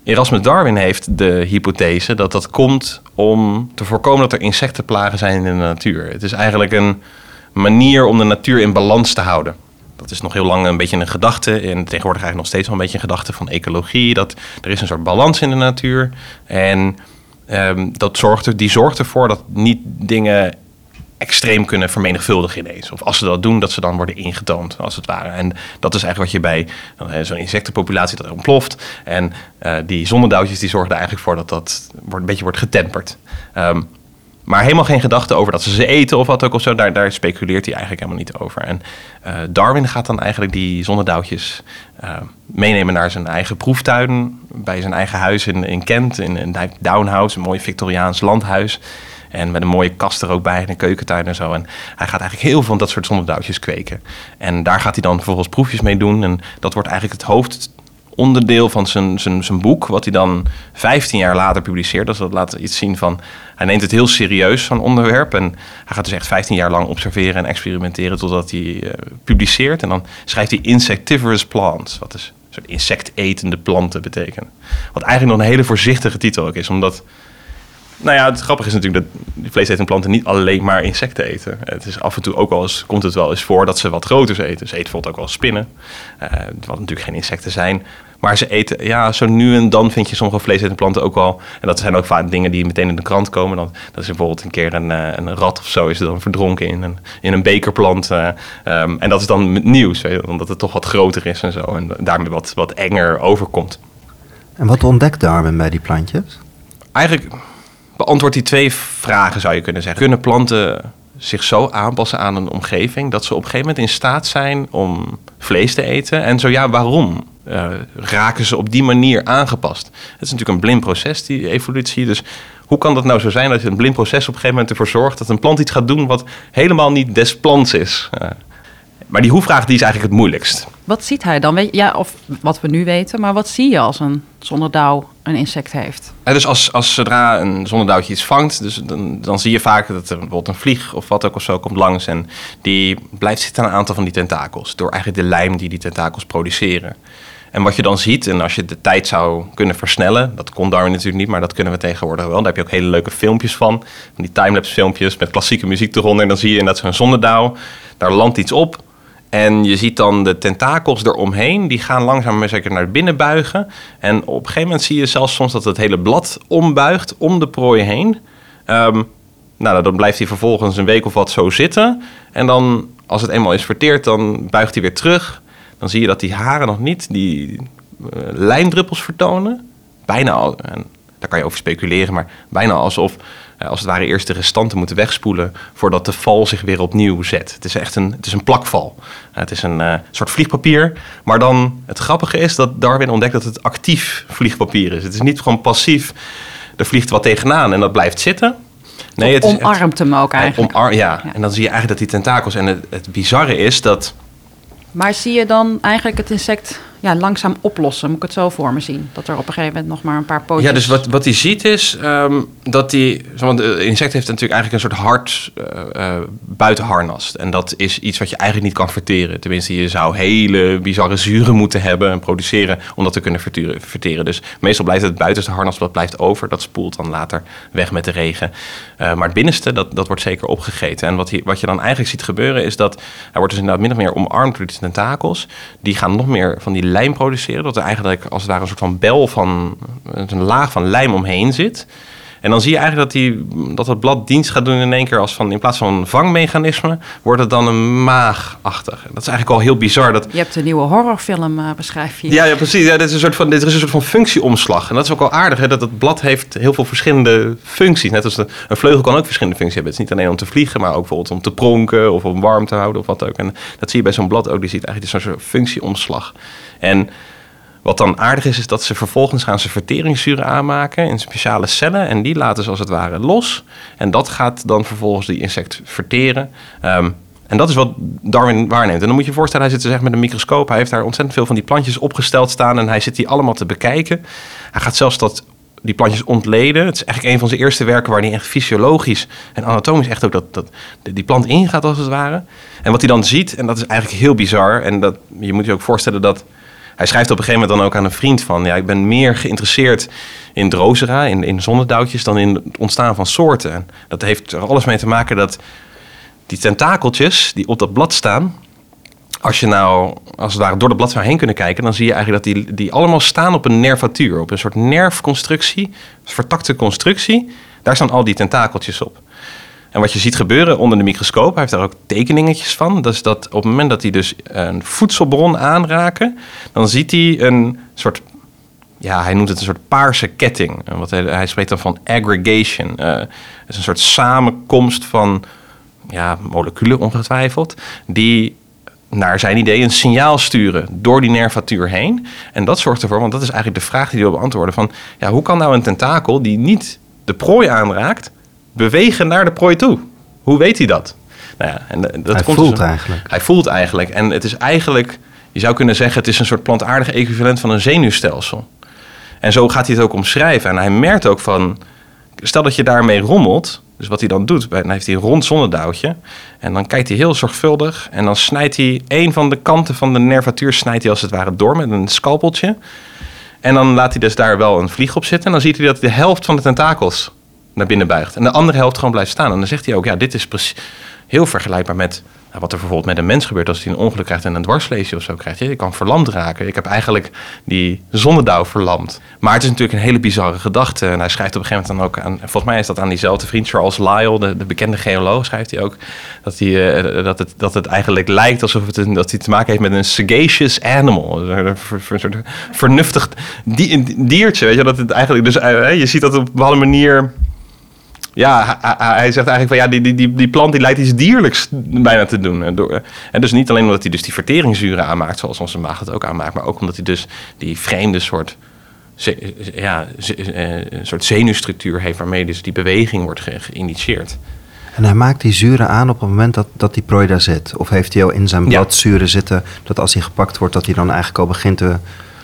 [0.04, 5.36] Erasmus Darwin heeft de hypothese dat dat komt om te voorkomen dat er insectenplagen zijn
[5.36, 6.10] in de natuur.
[6.12, 7.02] Het is eigenlijk een
[7.52, 9.56] manier om de natuur in balans te houden.
[9.96, 11.50] Dat is nog heel lang een beetje een gedachte.
[11.50, 14.14] En tegenwoordig eigenlijk nog steeds wel een beetje een gedachte van ecologie.
[14.14, 16.10] Dat er is een soort balans in de natuur.
[16.44, 16.96] En
[17.50, 20.54] um, dat zorgt er, die zorgt ervoor dat niet dingen
[21.18, 22.90] extreem kunnen vermenigvuldigen ineens.
[22.90, 25.28] Of als ze dat doen, dat ze dan worden ingetoond, als het ware.
[25.28, 26.68] En dat is eigenlijk wat je bij
[27.24, 29.00] zo'n insectenpopulatie dat ontploft.
[29.04, 32.58] En uh, die zonnedauwtjes die zorgen er eigenlijk voor dat dat wordt, een beetje wordt
[32.58, 33.16] getemperd.
[33.56, 33.88] Um,
[34.48, 36.74] maar helemaal geen gedachte over dat ze ze eten of wat ook of zo.
[36.74, 38.62] Daar, daar speculeert hij eigenlijk helemaal niet over.
[38.62, 38.82] En
[39.26, 41.62] uh, Darwin gaat dan eigenlijk die zonnedauwtjes
[42.04, 44.40] uh, meenemen naar zijn eigen proeftuin.
[44.48, 48.80] Bij zijn eigen huis in, in Kent, in, in Downhouse, een mooi Victoriaans landhuis.
[49.30, 51.52] En met een mooie kast er ook bij, een keukentuin en zo.
[51.52, 54.02] En hij gaat eigenlijk heel veel van dat soort zonnedauwtjes kweken.
[54.38, 56.22] En daar gaat hij dan vervolgens proefjes mee doen.
[56.22, 57.70] En dat wordt eigenlijk het hoofd
[58.18, 62.06] onderdeel van zijn, zijn, zijn boek, wat hij dan 15 jaar later publiceert.
[62.06, 63.20] Dus dat laat iets zien van,
[63.56, 65.34] hij neemt het heel serieus, zo'n onderwerp.
[65.34, 65.42] En
[65.84, 68.90] hij gaat dus echt 15 jaar lang observeren en experimenteren totdat hij uh,
[69.24, 69.82] publiceert.
[69.82, 74.46] En dan schrijft hij Insectivorous Plants, wat is een soort insectetende planten betekent.
[74.92, 77.02] Wat eigenlijk nog een hele voorzichtige titel ook is, omdat
[77.98, 81.58] nou ja, het grappige is natuurlijk dat vleesetende planten niet alleen maar insecten eten.
[81.64, 83.90] Het is af en toe ook wel eens, komt het wel eens voor dat ze
[83.90, 84.68] wat groters eten.
[84.68, 85.68] Ze eten bijvoorbeeld ook wel spinnen,
[86.22, 86.28] uh,
[86.66, 87.82] wat natuurlijk geen insecten zijn.
[88.20, 91.40] Maar ze eten, ja, zo nu en dan vind je sommige vleesetende planten ook wel.
[91.60, 93.56] En dat zijn ook vaak dingen die meteen in de krant komen.
[93.56, 96.66] Dan, dat is bijvoorbeeld een keer een, uh, een rat of zo is dan verdronken
[96.66, 98.10] in een, in een bekerplant.
[98.10, 98.28] Uh,
[98.64, 101.52] um, en dat is dan nieuws, weet je, omdat het toch wat groter is en
[101.52, 101.60] zo.
[101.60, 103.80] En daarmee wat, wat enger overkomt.
[104.54, 106.38] En wat ontdekt Darwin bij die plantjes?
[106.92, 107.34] Eigenlijk
[107.98, 110.00] beantwoordt die twee vragen, zou je kunnen zeggen.
[110.00, 113.94] Kunnen planten zich zo aanpassen aan een omgeving dat ze op een gegeven moment in
[113.94, 116.24] staat zijn om vlees te eten?
[116.24, 117.26] En zo ja, waarom?
[117.48, 119.86] Uh, raken ze op die manier aangepast?
[119.86, 122.06] Het is natuurlijk een blind proces, die evolutie.
[122.06, 122.22] Dus
[122.66, 124.70] hoe kan dat nou zo zijn dat je een blind proces op een gegeven moment
[124.70, 128.10] ervoor zorgt dat een plant iets gaat doen wat helemaal niet des plants is?
[129.08, 130.66] Maar die hoe-vraag die is eigenlijk het moeilijkst.
[130.84, 131.68] Wat ziet hij dan?
[131.70, 135.72] Ja, of wat we nu weten, maar wat zie je als een zonnedauw een insect
[135.72, 136.12] heeft?
[136.24, 139.88] Ja, dus als, als zodra een zonnedauwtje iets vangt, dus dan, dan zie je vaak
[139.88, 142.28] dat er bijvoorbeeld een vlieg of wat ook of zo komt langs en
[142.62, 144.76] die blijft zitten aan een aantal van die tentakels.
[144.76, 146.96] Door eigenlijk de lijm die die tentakels produceren.
[147.50, 150.70] En wat je dan ziet, en als je de tijd zou kunnen versnellen, dat kon
[150.70, 152.36] Darwin natuurlijk niet, maar dat kunnen we tegenwoordig wel.
[152.36, 153.82] Daar heb je ook hele leuke filmpjes van,
[154.14, 156.22] van die timelapse filmpjes met klassieke muziek eronder.
[156.22, 157.56] En dan zie je dat zo'n zonnedauw,
[157.96, 158.86] daar landt iets op
[159.30, 163.66] en je ziet dan de tentakels eromheen, die gaan langzaam maar zeker naar binnen buigen.
[163.98, 167.38] En op een gegeven moment zie je zelfs soms dat het hele blad ombuigt om
[167.38, 168.18] de prooi heen.
[168.66, 169.08] Um,
[169.56, 172.02] nou, dan blijft hij vervolgens een week of wat zo zitten.
[172.32, 175.42] En dan, als het eenmaal is verteerd, dan buigt hij weer terug.
[175.78, 179.70] Dan zie je dat die haren nog niet die uh, lijndruppels vertonen.
[180.04, 180.84] Bijna al, en
[181.18, 183.16] daar kan je over speculeren, maar bijna alsof
[183.66, 187.54] als het ware eerst de restanten moeten wegspoelen voordat de val zich weer opnieuw zet.
[187.54, 188.94] Het is echt een, het is een plakval.
[188.98, 190.92] Uh, het is een uh, soort vliegpapier.
[191.24, 195.02] Maar dan het grappige is dat Darwin ontdekt dat het actief vliegpapier is.
[195.02, 196.12] Het is niet gewoon passief.
[196.76, 198.56] Er vliegt wat tegenaan en dat blijft zitten.
[199.14, 200.76] Nee, het omarmt hem ook eigenlijk.
[200.76, 201.20] Omar ja.
[201.24, 201.34] ja.
[201.34, 202.54] en dan zie je eigenlijk dat die tentakels...
[202.54, 204.14] En het, het bizarre is dat...
[204.90, 208.08] Maar zie je dan eigenlijk het insect ja, langzaam oplossen.
[208.08, 209.10] Moet ik het zo voor me zien?
[209.12, 210.68] Dat er op een gegeven moment nog maar een paar pootjes...
[210.68, 213.22] Ja, dus wat, wat hij ziet is um, dat die...
[213.36, 215.64] Want de insect heeft natuurlijk eigenlijk een soort hard uh,
[215.96, 217.40] uh.
[217.40, 219.40] En dat is iets wat je eigenlijk niet kan verteren.
[219.40, 222.78] Tenminste, je zou hele bizarre zuren moeten hebben en produceren...
[222.94, 223.40] om dat te kunnen
[223.78, 224.24] verteren.
[224.24, 226.48] Dus meestal blijft het buitenste harnas dat blijft over.
[226.48, 228.52] Dat spoelt dan later weg met de regen.
[229.00, 231.08] Uh, maar het binnenste, dat, dat wordt zeker opgegeten.
[231.08, 232.94] En wat, wat je dan eigenlijk ziet gebeuren is dat...
[232.94, 235.48] Hij wordt dus inderdaad min of meer omarmd door die tentakels.
[235.80, 237.62] Die gaan nog meer van die lijm produceren.
[237.62, 239.78] Dat er eigenlijk als ware een soort van bel van
[240.14, 241.86] een laag van lijm omheen zit.
[242.40, 245.04] En dan zie je eigenlijk dat, die, dat het blad dienst gaat doen in één
[245.04, 249.06] keer als van in plaats van een vangmechanisme, wordt het dan een maagachtig.
[249.08, 250.12] Dat is eigenlijk al heel bizar.
[250.12, 250.26] Dat...
[250.30, 252.30] Je hebt een nieuwe horrorfilm, uh, beschrijf je.
[252.30, 252.86] Ja, ja precies.
[252.86, 254.88] Ja, dit is een soort van, dit is een soort van functieomslag.
[254.88, 258.10] En dat is ook wel aardig, hè, dat het blad heeft heel veel verschillende functies.
[258.10, 259.92] Net als de, een vleugel kan ook verschillende functies hebben.
[259.92, 262.40] Het is niet alleen om te vliegen, maar ook bijvoorbeeld om te pronken of om
[262.40, 263.36] warm te houden of wat ook.
[263.36, 264.60] En dat zie je bij zo'n blad ook.
[264.60, 266.34] Die ziet eigenlijk een soort functieomslag.
[266.78, 267.10] En
[267.88, 272.08] wat dan aardig is, is dat ze vervolgens gaan ze verteringszuren aanmaken in speciale cellen.
[272.08, 273.64] En die laten ze als het ware los.
[273.96, 276.50] En dat gaat dan vervolgens die insect verteren.
[276.84, 279.00] Um, en dat is wat Darwin waarneemt.
[279.00, 280.68] En dan moet je je voorstellen, hij zit dus echt met een microscoop.
[280.68, 282.78] Hij heeft daar ontzettend veel van die plantjes opgesteld staan.
[282.78, 284.24] En hij zit die allemaal te bekijken.
[284.70, 285.44] Hij gaat zelfs dat,
[285.82, 286.86] die plantjes ontleden.
[286.86, 290.24] Het is eigenlijk een van zijn eerste werken waar hij echt fysiologisch en anatomisch echt
[290.24, 290.70] ook dat, dat,
[291.02, 292.42] die plant ingaat als het ware.
[292.82, 294.82] En wat hij dan ziet, en dat is eigenlijk heel bizar.
[294.82, 296.44] En dat, je moet je ook voorstellen dat
[296.98, 298.64] hij schrijft op een gegeven moment dan ook aan een vriend van...
[298.64, 300.08] ja, ik ben meer geïnteresseerd
[300.52, 302.24] in drozera, in, in zonnedauwtjes...
[302.24, 303.72] dan in het ontstaan van soorten.
[303.72, 305.58] En dat heeft er alles mee te maken dat
[306.46, 308.54] die tentakeltjes die op dat blad staan...
[309.40, 311.84] als je nou als het ware door het blad heen kunnen kijken...
[311.84, 314.40] dan zie je eigenlijk dat die, die allemaal staan op een nervatuur.
[314.40, 317.50] Op een soort nerfconstructie, een vertakte constructie.
[317.82, 319.20] Daar staan al die tentakeltjes op.
[319.90, 323.02] En wat je ziet gebeuren onder de microscoop, hij heeft daar ook tekeningetjes van.
[323.02, 326.38] Dat is dat op het moment dat hij dus een voedselbron aanraken,
[326.72, 328.22] dan ziet hij een soort,
[328.98, 330.82] ja, hij noemt het een soort paarse ketting.
[330.98, 332.92] Wat hij, hij spreekt dan van aggregation.
[332.96, 333.28] Uh, het
[333.68, 335.44] is een soort samenkomst van
[336.08, 337.74] ja, moleculen ongetwijfeld,
[338.06, 338.56] die
[339.08, 342.26] naar zijn idee een signaal sturen door die nervatuur heen.
[342.52, 344.90] En dat zorgt ervoor, want dat is eigenlijk de vraag die hij wil beantwoorden: van
[345.18, 348.30] ja, hoe kan nou een tentakel die niet de prooi aanraakt,
[348.78, 349.98] bewegen naar de prooi toe.
[350.42, 351.16] Hoe weet hij dat?
[351.58, 353.30] Nou ja, en dat hij komt dus voelt dus eigenlijk.
[353.30, 354.08] Hij voelt eigenlijk.
[354.08, 355.18] En het is eigenlijk,
[355.52, 358.68] je zou kunnen zeggen, het is een soort plantaardig equivalent van een zenuwstelsel.
[359.40, 360.70] En zo gaat hij het ook omschrijven.
[360.70, 361.78] En hij merkt ook van,
[362.36, 365.44] stel dat je daarmee rommelt, dus wat hij dan doet, dan heeft hij een rond
[365.44, 366.16] zonnedauwtje.
[366.58, 368.08] En dan kijkt hij heel zorgvuldig.
[368.10, 371.30] En dan snijdt hij een van de kanten van de nervatuur snijdt hij als het
[371.30, 372.76] ware door met een scalpeltje.
[373.60, 375.46] En dan laat hij dus daar wel een vlieg op zitten.
[375.46, 377.32] En dan ziet hij dat de helft van de tentakels
[377.78, 378.36] naar binnen buigt.
[378.36, 379.52] En de andere helft gewoon blijft staan.
[379.52, 380.74] En dan zegt hij ook, ja, dit is precies
[381.26, 384.24] heel vergelijkbaar met nou, wat er bijvoorbeeld met een mens gebeurt als hij een ongeluk
[384.24, 385.58] krijgt en een dwarsleesje of zo krijgt.
[385.58, 386.66] Je kan verlamd raken.
[386.66, 387.30] Ik heb eigenlijk
[387.64, 389.20] die zonnedauw verlamd.
[389.40, 391.06] Maar het is natuurlijk een hele bizarre gedachte.
[391.06, 393.08] En hij schrijft op een gegeven moment dan ook aan, volgens mij is dat aan
[393.08, 395.96] diezelfde vriend Charles Lyell, de, de bekende geoloog, schrijft hij ook,
[396.42, 399.50] dat, hij, uh, dat, het, dat het eigenlijk lijkt alsof het een, dat hij te
[399.50, 401.50] maken heeft met een sagacious animal.
[401.50, 401.76] Een
[402.18, 402.36] soort
[402.72, 403.28] vernuftig
[404.16, 404.84] diertje, weet je.
[404.84, 407.32] Dat het eigenlijk, dus uh, je ziet dat op een bepaalde manier
[408.38, 412.24] ja, hij, zegt eigenlijk van ja, die, die, die, plant die lijkt iets dierlijks bijna
[412.24, 412.62] te doen.
[413.32, 416.24] En dus niet alleen omdat hij dus die verteringszuren aanmaakt, zoals onze maag het ook
[416.24, 418.56] aanmaakt, maar ook omdat hij dus die vreemde soort,
[419.74, 424.38] ja, eh, een soort zenuwstructuur heeft waarmee dus die beweging wordt geïnitieerd.
[424.94, 427.76] En hij maakt die zuren aan op het moment dat, dat die prooi daar zit?
[427.76, 430.86] Of heeft hij al in zijn blad zuren zitten dat als hij gepakt wordt, dat
[430.86, 431.96] hij dan eigenlijk al begint te,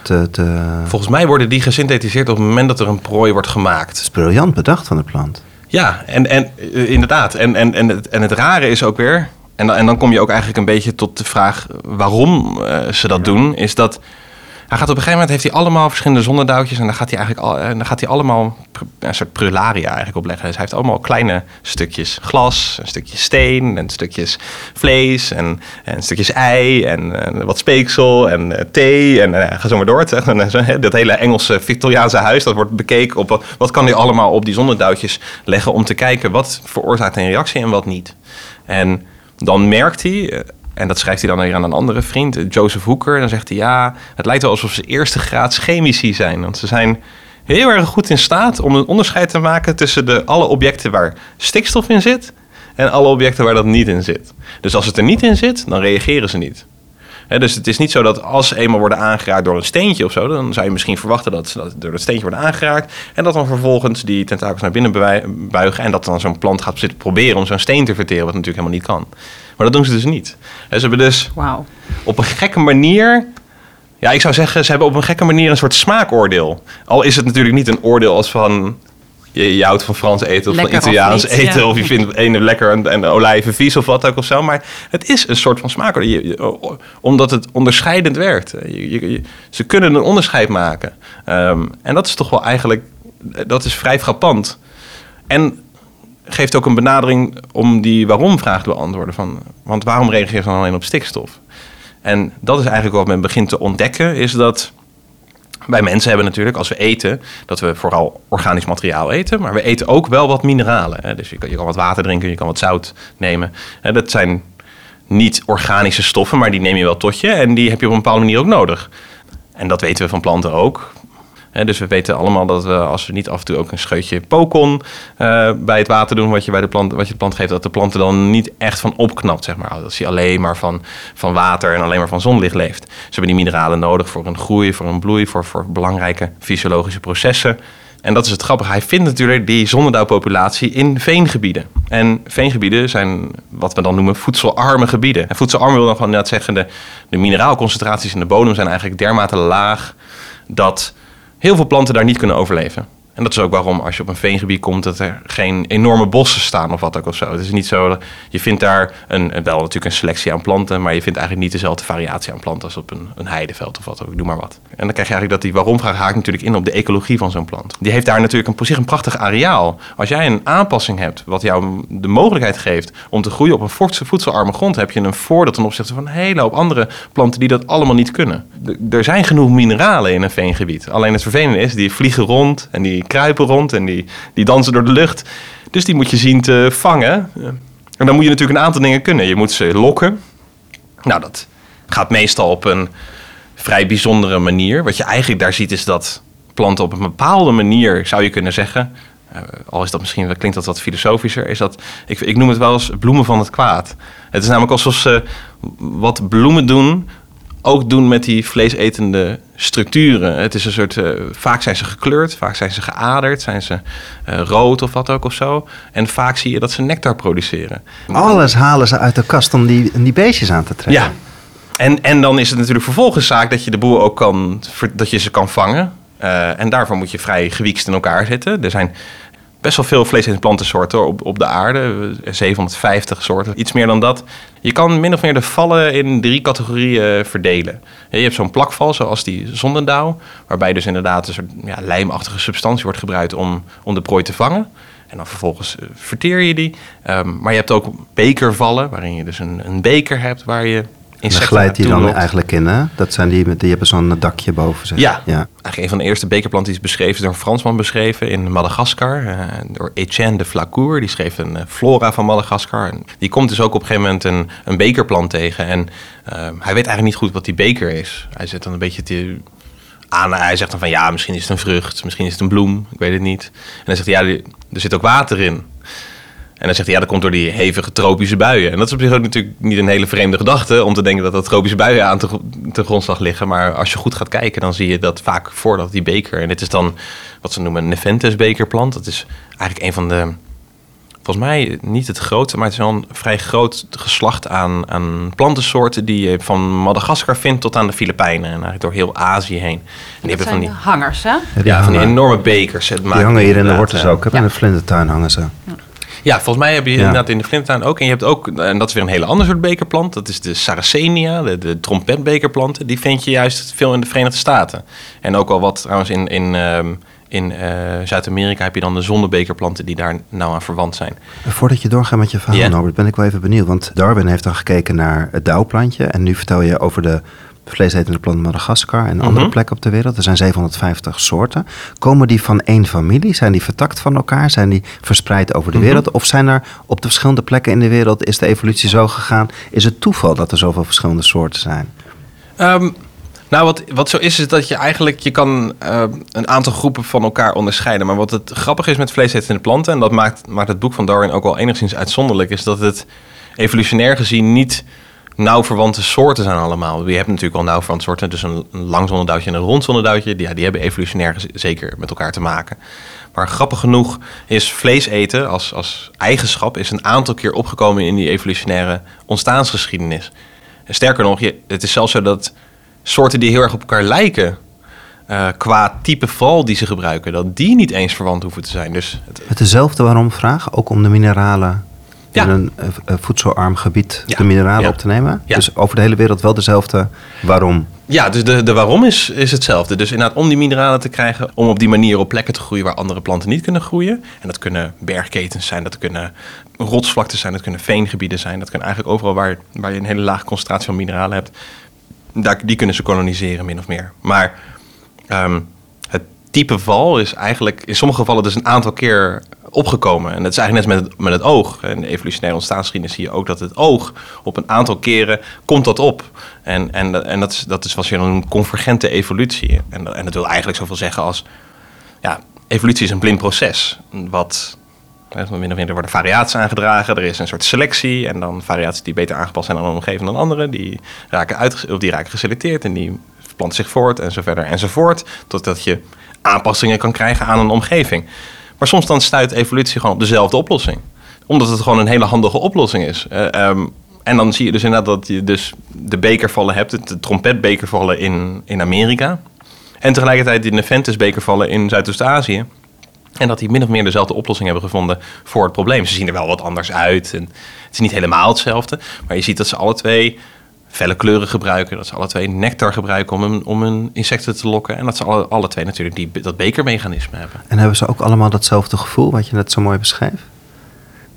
[0.03, 0.61] te, te...
[0.85, 3.89] Volgens mij worden die gesynthetiseerd op het moment dat er een prooi wordt gemaakt.
[3.89, 5.43] Het is briljant bedacht van de plant.
[5.75, 7.35] Ja, en, en eh, inderdaad.
[7.35, 10.21] En, en, en, het, en het rare is ook weer, en, en dan kom je
[10.21, 14.01] ook eigenlijk een beetje tot de vraag waarom uh, ze dat doen, is dat
[14.75, 17.19] hij gaat op een gegeven moment heeft hij allemaal verschillende zonnedauwtjes en dan gaat hij
[17.19, 18.57] eigenlijk al, en eh, dan gaat hij allemaal
[18.99, 20.47] een soort prularia eigenlijk opleggen.
[20.47, 24.39] Dus hij heeft allemaal kleine stukjes glas, een stukje steen en stukjes
[24.75, 29.87] vlees en, en stukjes ei en, wat speeksel en thee en uh, ga zo maar
[29.87, 30.01] door.
[30.01, 34.45] En, dat hele Engelse Victoriaanse huis dat wordt bekeken op wat kan hij allemaal op
[34.45, 38.15] die zonnedauwtjes leggen om te kijken wat veroorzaakt een reactie en wat niet.
[38.65, 39.07] En
[39.37, 43.21] dan merkt hij en dat schrijft hij dan weer aan een andere vriend, Joseph Hooker.
[43.21, 46.41] Dan zegt hij, ja, het lijkt wel alsof ze eerste graads chemici zijn.
[46.41, 47.03] Want ze zijn
[47.45, 51.15] heel erg goed in staat om een onderscheid te maken tussen de, alle objecten waar
[51.37, 52.33] stikstof in zit
[52.75, 54.33] en alle objecten waar dat niet in zit.
[54.61, 56.67] Dus als het er niet in zit, dan reageren ze niet.
[57.29, 60.13] Dus het is niet zo dat als ze eenmaal worden aangeraakt door een steentje of
[60.13, 63.35] zo, dan zou je misschien verwachten dat ze door dat steentje worden aangeraakt en dat
[63.35, 64.93] dan vervolgens die tentakels naar binnen
[65.51, 68.35] buigen en dat dan zo'n plant gaat zitten proberen om zo'n steen te verteren, wat
[68.35, 69.07] natuurlijk helemaal niet kan.
[69.57, 70.37] Maar dat doen ze dus niet.
[70.71, 71.67] ze hebben dus wow.
[72.05, 73.27] op een gekke manier.
[73.99, 76.63] Ja, ik zou zeggen, ze hebben op een gekke manier een soort smaakoordeel.
[76.85, 78.77] Al is het natuurlijk niet een oordeel als van.
[79.35, 81.67] Je, je houdt van Frans eten of van Italiaans eten.
[81.67, 84.43] Of je vindt het ene lekker en, en olijven vies of wat ook of zo.
[84.43, 86.79] Maar het is een soort van smaakoordeel.
[87.01, 88.55] omdat het onderscheidend werkt.
[88.67, 89.21] Je,
[89.51, 90.93] ze kunnen een onderscheid maken.
[91.27, 92.83] Um, en dat is toch wel eigenlijk.
[93.47, 94.59] Dat is vrij frappant.
[95.27, 95.59] En
[96.25, 99.15] geeft ook een benadering om die waarom-vraag te beantwoorden.
[99.15, 101.39] Van, want waarom reageert je dan alleen op stikstof?
[102.03, 104.73] En dat is eigenlijk wat men begint te ontdekken, is dat
[105.67, 109.63] wij mensen hebben natuurlijk, als we eten, dat we vooral organisch materiaal eten, maar we
[109.63, 111.17] eten ook wel wat mineralen.
[111.17, 113.53] Dus je kan, je kan wat water drinken, je kan wat zout nemen.
[113.93, 114.43] Dat zijn
[115.07, 117.93] niet organische stoffen, maar die neem je wel tot je en die heb je op
[117.93, 118.91] een bepaalde manier ook nodig.
[119.53, 120.93] En dat weten we van planten ook
[121.63, 124.21] dus we weten allemaal dat we, als we niet af en toe ook een scheutje
[124.21, 124.83] pokon
[125.19, 127.49] uh, bij het water doen, wat je, bij de plant, wat je de plant geeft,
[127.49, 129.45] dat de plant er dan niet echt van opknapt.
[129.45, 129.81] Zeg maar.
[129.83, 130.83] Dat hij alleen maar van,
[131.15, 132.85] van water en alleen maar van zonlicht leeft.
[132.85, 137.01] Ze hebben die mineralen nodig voor een groei, voor een bloei, voor, voor belangrijke fysiologische
[137.01, 137.59] processen.
[138.05, 138.71] En dat is het grappige.
[138.71, 141.67] Hij vindt natuurlijk die zonnedauwpopulatie in veengebieden.
[141.89, 145.29] En veengebieden zijn wat we dan noemen voedselarme gebieden.
[145.29, 146.67] En voedselarm wil dan gewoon net zeggen, de,
[147.09, 149.95] de mineraalconcentraties in de bodem zijn eigenlijk dermate laag
[150.47, 150.95] dat
[151.45, 152.87] heel veel planten daar niet kunnen overleven.
[153.15, 156.07] En dat is ook waarom als je op een veengebied komt, dat er geen enorme
[156.07, 157.31] bossen staan of wat ook of zo.
[157.31, 157.99] Het is niet zo,
[158.29, 161.61] je vindt daar een, wel natuurlijk een selectie aan planten, maar je vindt eigenlijk niet
[161.61, 164.61] dezelfde variatie aan planten als op een, een heideveld of wat ook, doe maar wat.
[164.63, 167.31] En dan krijg je eigenlijk dat die waarom-vraag haakt natuurlijk in op de ecologie van
[167.31, 167.77] zo'n plant.
[167.81, 169.79] Die heeft daar natuurlijk een, op zich een prachtig areaal.
[169.97, 173.91] Als jij een aanpassing hebt wat jou de mogelijkheid geeft om te groeien op een
[174.05, 177.49] voedselarme grond, heb je een voordeel ten opzichte van een hele hoop andere planten die
[177.49, 178.47] dat allemaal niet kunnen.
[178.91, 180.91] er zijn genoeg mineralen in een veengebied.
[180.91, 184.73] Alleen het vervelende is, die vliegen rond en die kruipen rond en die, die dansen
[184.73, 185.25] door de lucht.
[185.71, 187.31] Dus die moet je zien te vangen.
[187.99, 189.27] En dan moet je natuurlijk een aantal dingen kunnen.
[189.27, 190.21] Je moet ze lokken.
[191.03, 191.47] Nou, dat
[191.87, 192.89] gaat meestal op een
[193.55, 194.85] vrij bijzondere manier.
[194.85, 196.23] Wat je eigenlijk daar ziet is dat
[196.55, 198.93] planten op een bepaalde manier, zou je kunnen zeggen...
[199.35, 202.59] Uh, al is dat misschien, klinkt dat wat filosofischer, is dat, ik, ik noem het
[202.59, 203.97] wel eens bloemen van het kwaad.
[204.31, 205.23] Het is namelijk alsof ze
[205.79, 207.09] wat bloemen doen
[207.63, 210.37] ook doen met die vleesetende structuren.
[210.37, 213.79] Het is een soort, uh, vaak zijn ze gekleurd, vaak zijn ze geaderd, zijn ze
[214.29, 215.69] uh, rood of wat ook of zo.
[215.93, 217.83] En vaak zie je dat ze nectar produceren.
[218.13, 221.05] Alles halen ze uit de kast om die, die beestjes aan te trekken.
[221.05, 221.13] Ja.
[221.77, 224.63] En, en dan is het natuurlijk vervolgens zaak dat je de boer ook kan,
[224.93, 225.93] dat je ze kan vangen.
[226.23, 228.65] Uh, en daarvoor moet je vrij gewiekst in elkaar zitten.
[228.65, 228.95] Er zijn
[229.65, 232.13] best wel veel vlees- en plantensoorten op, op de aarde.
[232.31, 234.25] 750 soorten, iets meer dan dat.
[234.61, 237.83] Je kan min of meer de vallen in drie categorieën verdelen.
[238.11, 242.85] Je hebt zo'n plakval, zoals die zondendauw, waarbij dus inderdaad een soort ja, lijmachtige substantie
[242.85, 244.69] wordt gebruikt om, om de prooi te vangen.
[245.07, 246.75] En dan vervolgens eh, verteer je die.
[247.11, 250.85] Um, maar je hebt ook bekervallen, waarin je dus een, een beker hebt waar je
[251.25, 252.85] Insecten glijdt die dan eigenlijk in, hè?
[252.95, 254.99] Dat zijn die, die hebben zo'n dakje boven zich.
[254.99, 258.29] Ja, ja, eigenlijk een van de eerste bekerplanten die is beschreven, door een Fransman beschreven
[258.29, 259.23] in Madagaskar.
[259.23, 259.39] Uh,
[259.73, 262.91] door Etienne de Flacour, die schreef een uh, flora van Madagaskar.
[262.91, 265.67] En die komt dus ook op een gegeven moment een, een bekerplant tegen.
[265.67, 268.29] En uh, hij weet eigenlijk niet goed wat die beker is.
[268.33, 269.37] Hij zet dan een beetje te,
[270.09, 272.49] aan, hij zegt dan van ja, misschien is het een vrucht, misschien is het een
[272.49, 273.51] bloem, ik weet het niet.
[273.55, 274.41] En dan zegt hij ja,
[274.73, 275.63] er zit ook water in.
[276.65, 278.73] En dan zegt hij, ja, dat komt door die hevige tropische buien.
[278.73, 280.85] En dat is op zich ook natuurlijk niet een hele vreemde gedachte...
[280.85, 282.19] om te denken dat dat tropische buien aan
[282.73, 283.49] de grondslag liggen.
[283.49, 286.41] Maar als je goed gaat kijken, dan zie je dat vaak voordat die beker...
[286.41, 286.95] en dit is dan
[287.41, 288.93] wat ze noemen een Nepenthes bekerplant.
[288.93, 290.33] Dat is eigenlijk een van de...
[291.23, 295.33] Volgens mij niet het grootste, maar het is wel een vrij groot geslacht aan, aan
[295.37, 296.05] plantensoorten...
[296.05, 298.45] die je van Madagaskar vindt tot aan de Filipijnen.
[298.45, 299.81] En eigenlijk door heel Azië heen.
[299.81, 301.37] En die hebben van die hangers, hè?
[301.65, 302.89] Ja, van die enorme bekers.
[302.89, 304.25] Het die hangen hier in de wortels ook.
[304.25, 305.41] In de vlindertuin hangen ze.
[305.41, 305.75] Ja.
[306.25, 307.99] Ja, volgens mij heb je inderdaad in de Flintuin ook.
[307.99, 310.13] En je hebt ook, en dat is weer een hele andere soort bekerplant.
[310.13, 312.87] Dat is de Saracenia, de, de trompetbekerplanten.
[312.87, 314.85] Die vind je juist veel in de Verenigde Staten.
[315.21, 316.95] En ook al wat trouwens in, in, ehm,
[317.29, 317.59] in uh,
[318.05, 321.15] Zuid-Amerika heb je dan de zonnebekerplanten die daar nou aan verwant zijn.
[321.47, 322.71] Voordat je doorgaat met je verhaal, yeah.
[322.71, 323.67] Norbert, ben ik wel even benieuwd.
[323.67, 326.05] Want Darwin heeft dan gekeken naar het dauwplantje.
[326.05, 327.23] En nu vertel je over de
[327.67, 329.51] vleesetende plant Madagaskar en andere mhm.
[329.51, 330.17] plekken op de wereld.
[330.17, 331.67] Er zijn 750 soorten.
[331.99, 333.35] Komen die van één familie?
[333.35, 334.51] Zijn die vertakt van elkaar?
[334.51, 335.87] Zijn die verspreid over de mhm.
[335.87, 336.11] wereld?
[336.11, 339.49] Of zijn er op de verschillende plekken in de wereld, is de evolutie zo gegaan?
[339.71, 341.93] Is het toeval dat er zoveel verschillende soorten zijn?
[342.57, 342.91] Ehm,
[343.49, 347.05] nou, wat, wat zo is, is dat je eigenlijk je kan uh, een aantal groepen
[347.05, 348.07] van elkaar onderscheiden.
[348.07, 351.07] Maar wat het grappige is met vleesetende planten, en dat maakt, maakt het boek van
[351.07, 353.07] Darwin ook wel enigszins uitzonderlijk, is dat het
[353.57, 354.85] evolutionair gezien niet
[355.35, 357.09] nauw verwante soorten zijn allemaal.
[357.09, 360.37] Je hebt natuurlijk al nauw verwante soorten, dus een, lang zonneduitje en een rond zonneduitje.
[360.37, 362.77] Die, ja, die hebben evolutionair zeker met elkaar te maken.
[363.35, 368.15] Maar grappig genoeg is vlees eten als, als eigenschap is een aantal keer opgekomen in
[368.15, 370.33] die evolutionaire ontstaansgeschiedenis.
[370.85, 372.53] En sterker nog, je, het is zelfs zo dat
[373.03, 374.59] soorten die heel erg op elkaar lijken,
[375.31, 378.93] uh, qua type val die ze gebruiken, dat die niet eens verwant hoeven te zijn.
[378.93, 381.85] Dus het, Met dezelfde waarom vraag, ook om de mineralen
[382.35, 385.43] in een uh, voedselarm gebied de mineralen op te nemen.
[385.47, 387.09] Dus over de hele wereld wel dezelfde
[387.43, 387.87] waarom.
[388.07, 389.97] Ja, dus de, de waarom is, is hetzelfde.
[389.97, 392.85] Dus inderdaad om die mineralen te krijgen, om op die manier op plekken te groeien
[392.85, 394.25] waar andere planten niet kunnen groeien.
[394.41, 396.33] En dat kunnen bergketens zijn, dat kunnen
[396.77, 398.59] rotsvlaktes zijn, dat kunnen veengebieden zijn.
[398.59, 401.51] Dat kan eigenlijk overal waar, waar je een hele lage concentratie van mineralen hebt.
[402.33, 404.13] Daar, die kunnen ze koloniseren, min of meer.
[404.21, 404.59] Maar
[405.29, 405.69] um,
[406.09, 409.43] het type val is eigenlijk in sommige gevallen dus een aantal keer
[409.75, 410.35] opgekomen.
[410.35, 411.83] En dat is eigenlijk net met het, met het oog.
[411.83, 415.85] In de evolutionaire ontstaansgeschiedenis zie je ook dat het oog op een aantal keren komt
[415.85, 416.31] dat op.
[416.63, 419.81] En, en, en dat, is, dat is wat je dan een convergente evolutie.
[419.89, 421.45] En, en dat wil eigenlijk zoveel zeggen als...
[422.21, 423.99] Ja, evolutie is een blind proces.
[424.11, 424.77] Wat
[425.35, 429.03] min of meer, er worden variaties aangedragen, er is een soort selectie en dan variaties
[429.03, 432.31] die beter aangepast zijn aan een omgeving dan andere, die raken, uit, of die raken
[432.31, 433.19] geselecteerd en die
[433.57, 436.01] planten zich voort en zo verder enzovoort, totdat je
[436.43, 438.25] aanpassingen kan krijgen aan een omgeving.
[438.85, 440.99] Maar soms dan stuit evolutie gewoon op dezelfde oplossing.
[441.47, 443.27] Omdat het gewoon een hele handige oplossing is.
[443.33, 443.93] Uh, um,
[444.23, 448.63] en dan zie je dus inderdaad dat je dus de bekervallen hebt, de trompetbekervallen in,
[448.65, 449.41] in Amerika.
[449.99, 452.65] En tegelijkertijd de Nepenthes bekervallen in Zuidoost-Azië.
[453.37, 456.05] En dat die min of meer dezelfde oplossing hebben gevonden voor het probleem.
[456.05, 457.35] Ze zien er wel wat anders uit.
[457.35, 457.43] En
[457.85, 458.99] het is niet helemaal hetzelfde.
[459.27, 460.39] Maar je ziet dat ze alle twee
[460.95, 461.97] felle kleuren gebruiken.
[461.97, 464.97] Dat ze alle twee nectar gebruiken om een, om een insecten te lokken.
[464.97, 467.61] En dat ze alle, alle twee natuurlijk die, dat bekermechanisme hebben.
[467.69, 470.41] En hebben ze ook allemaal datzelfde gevoel, wat je net zo mooi beschreef?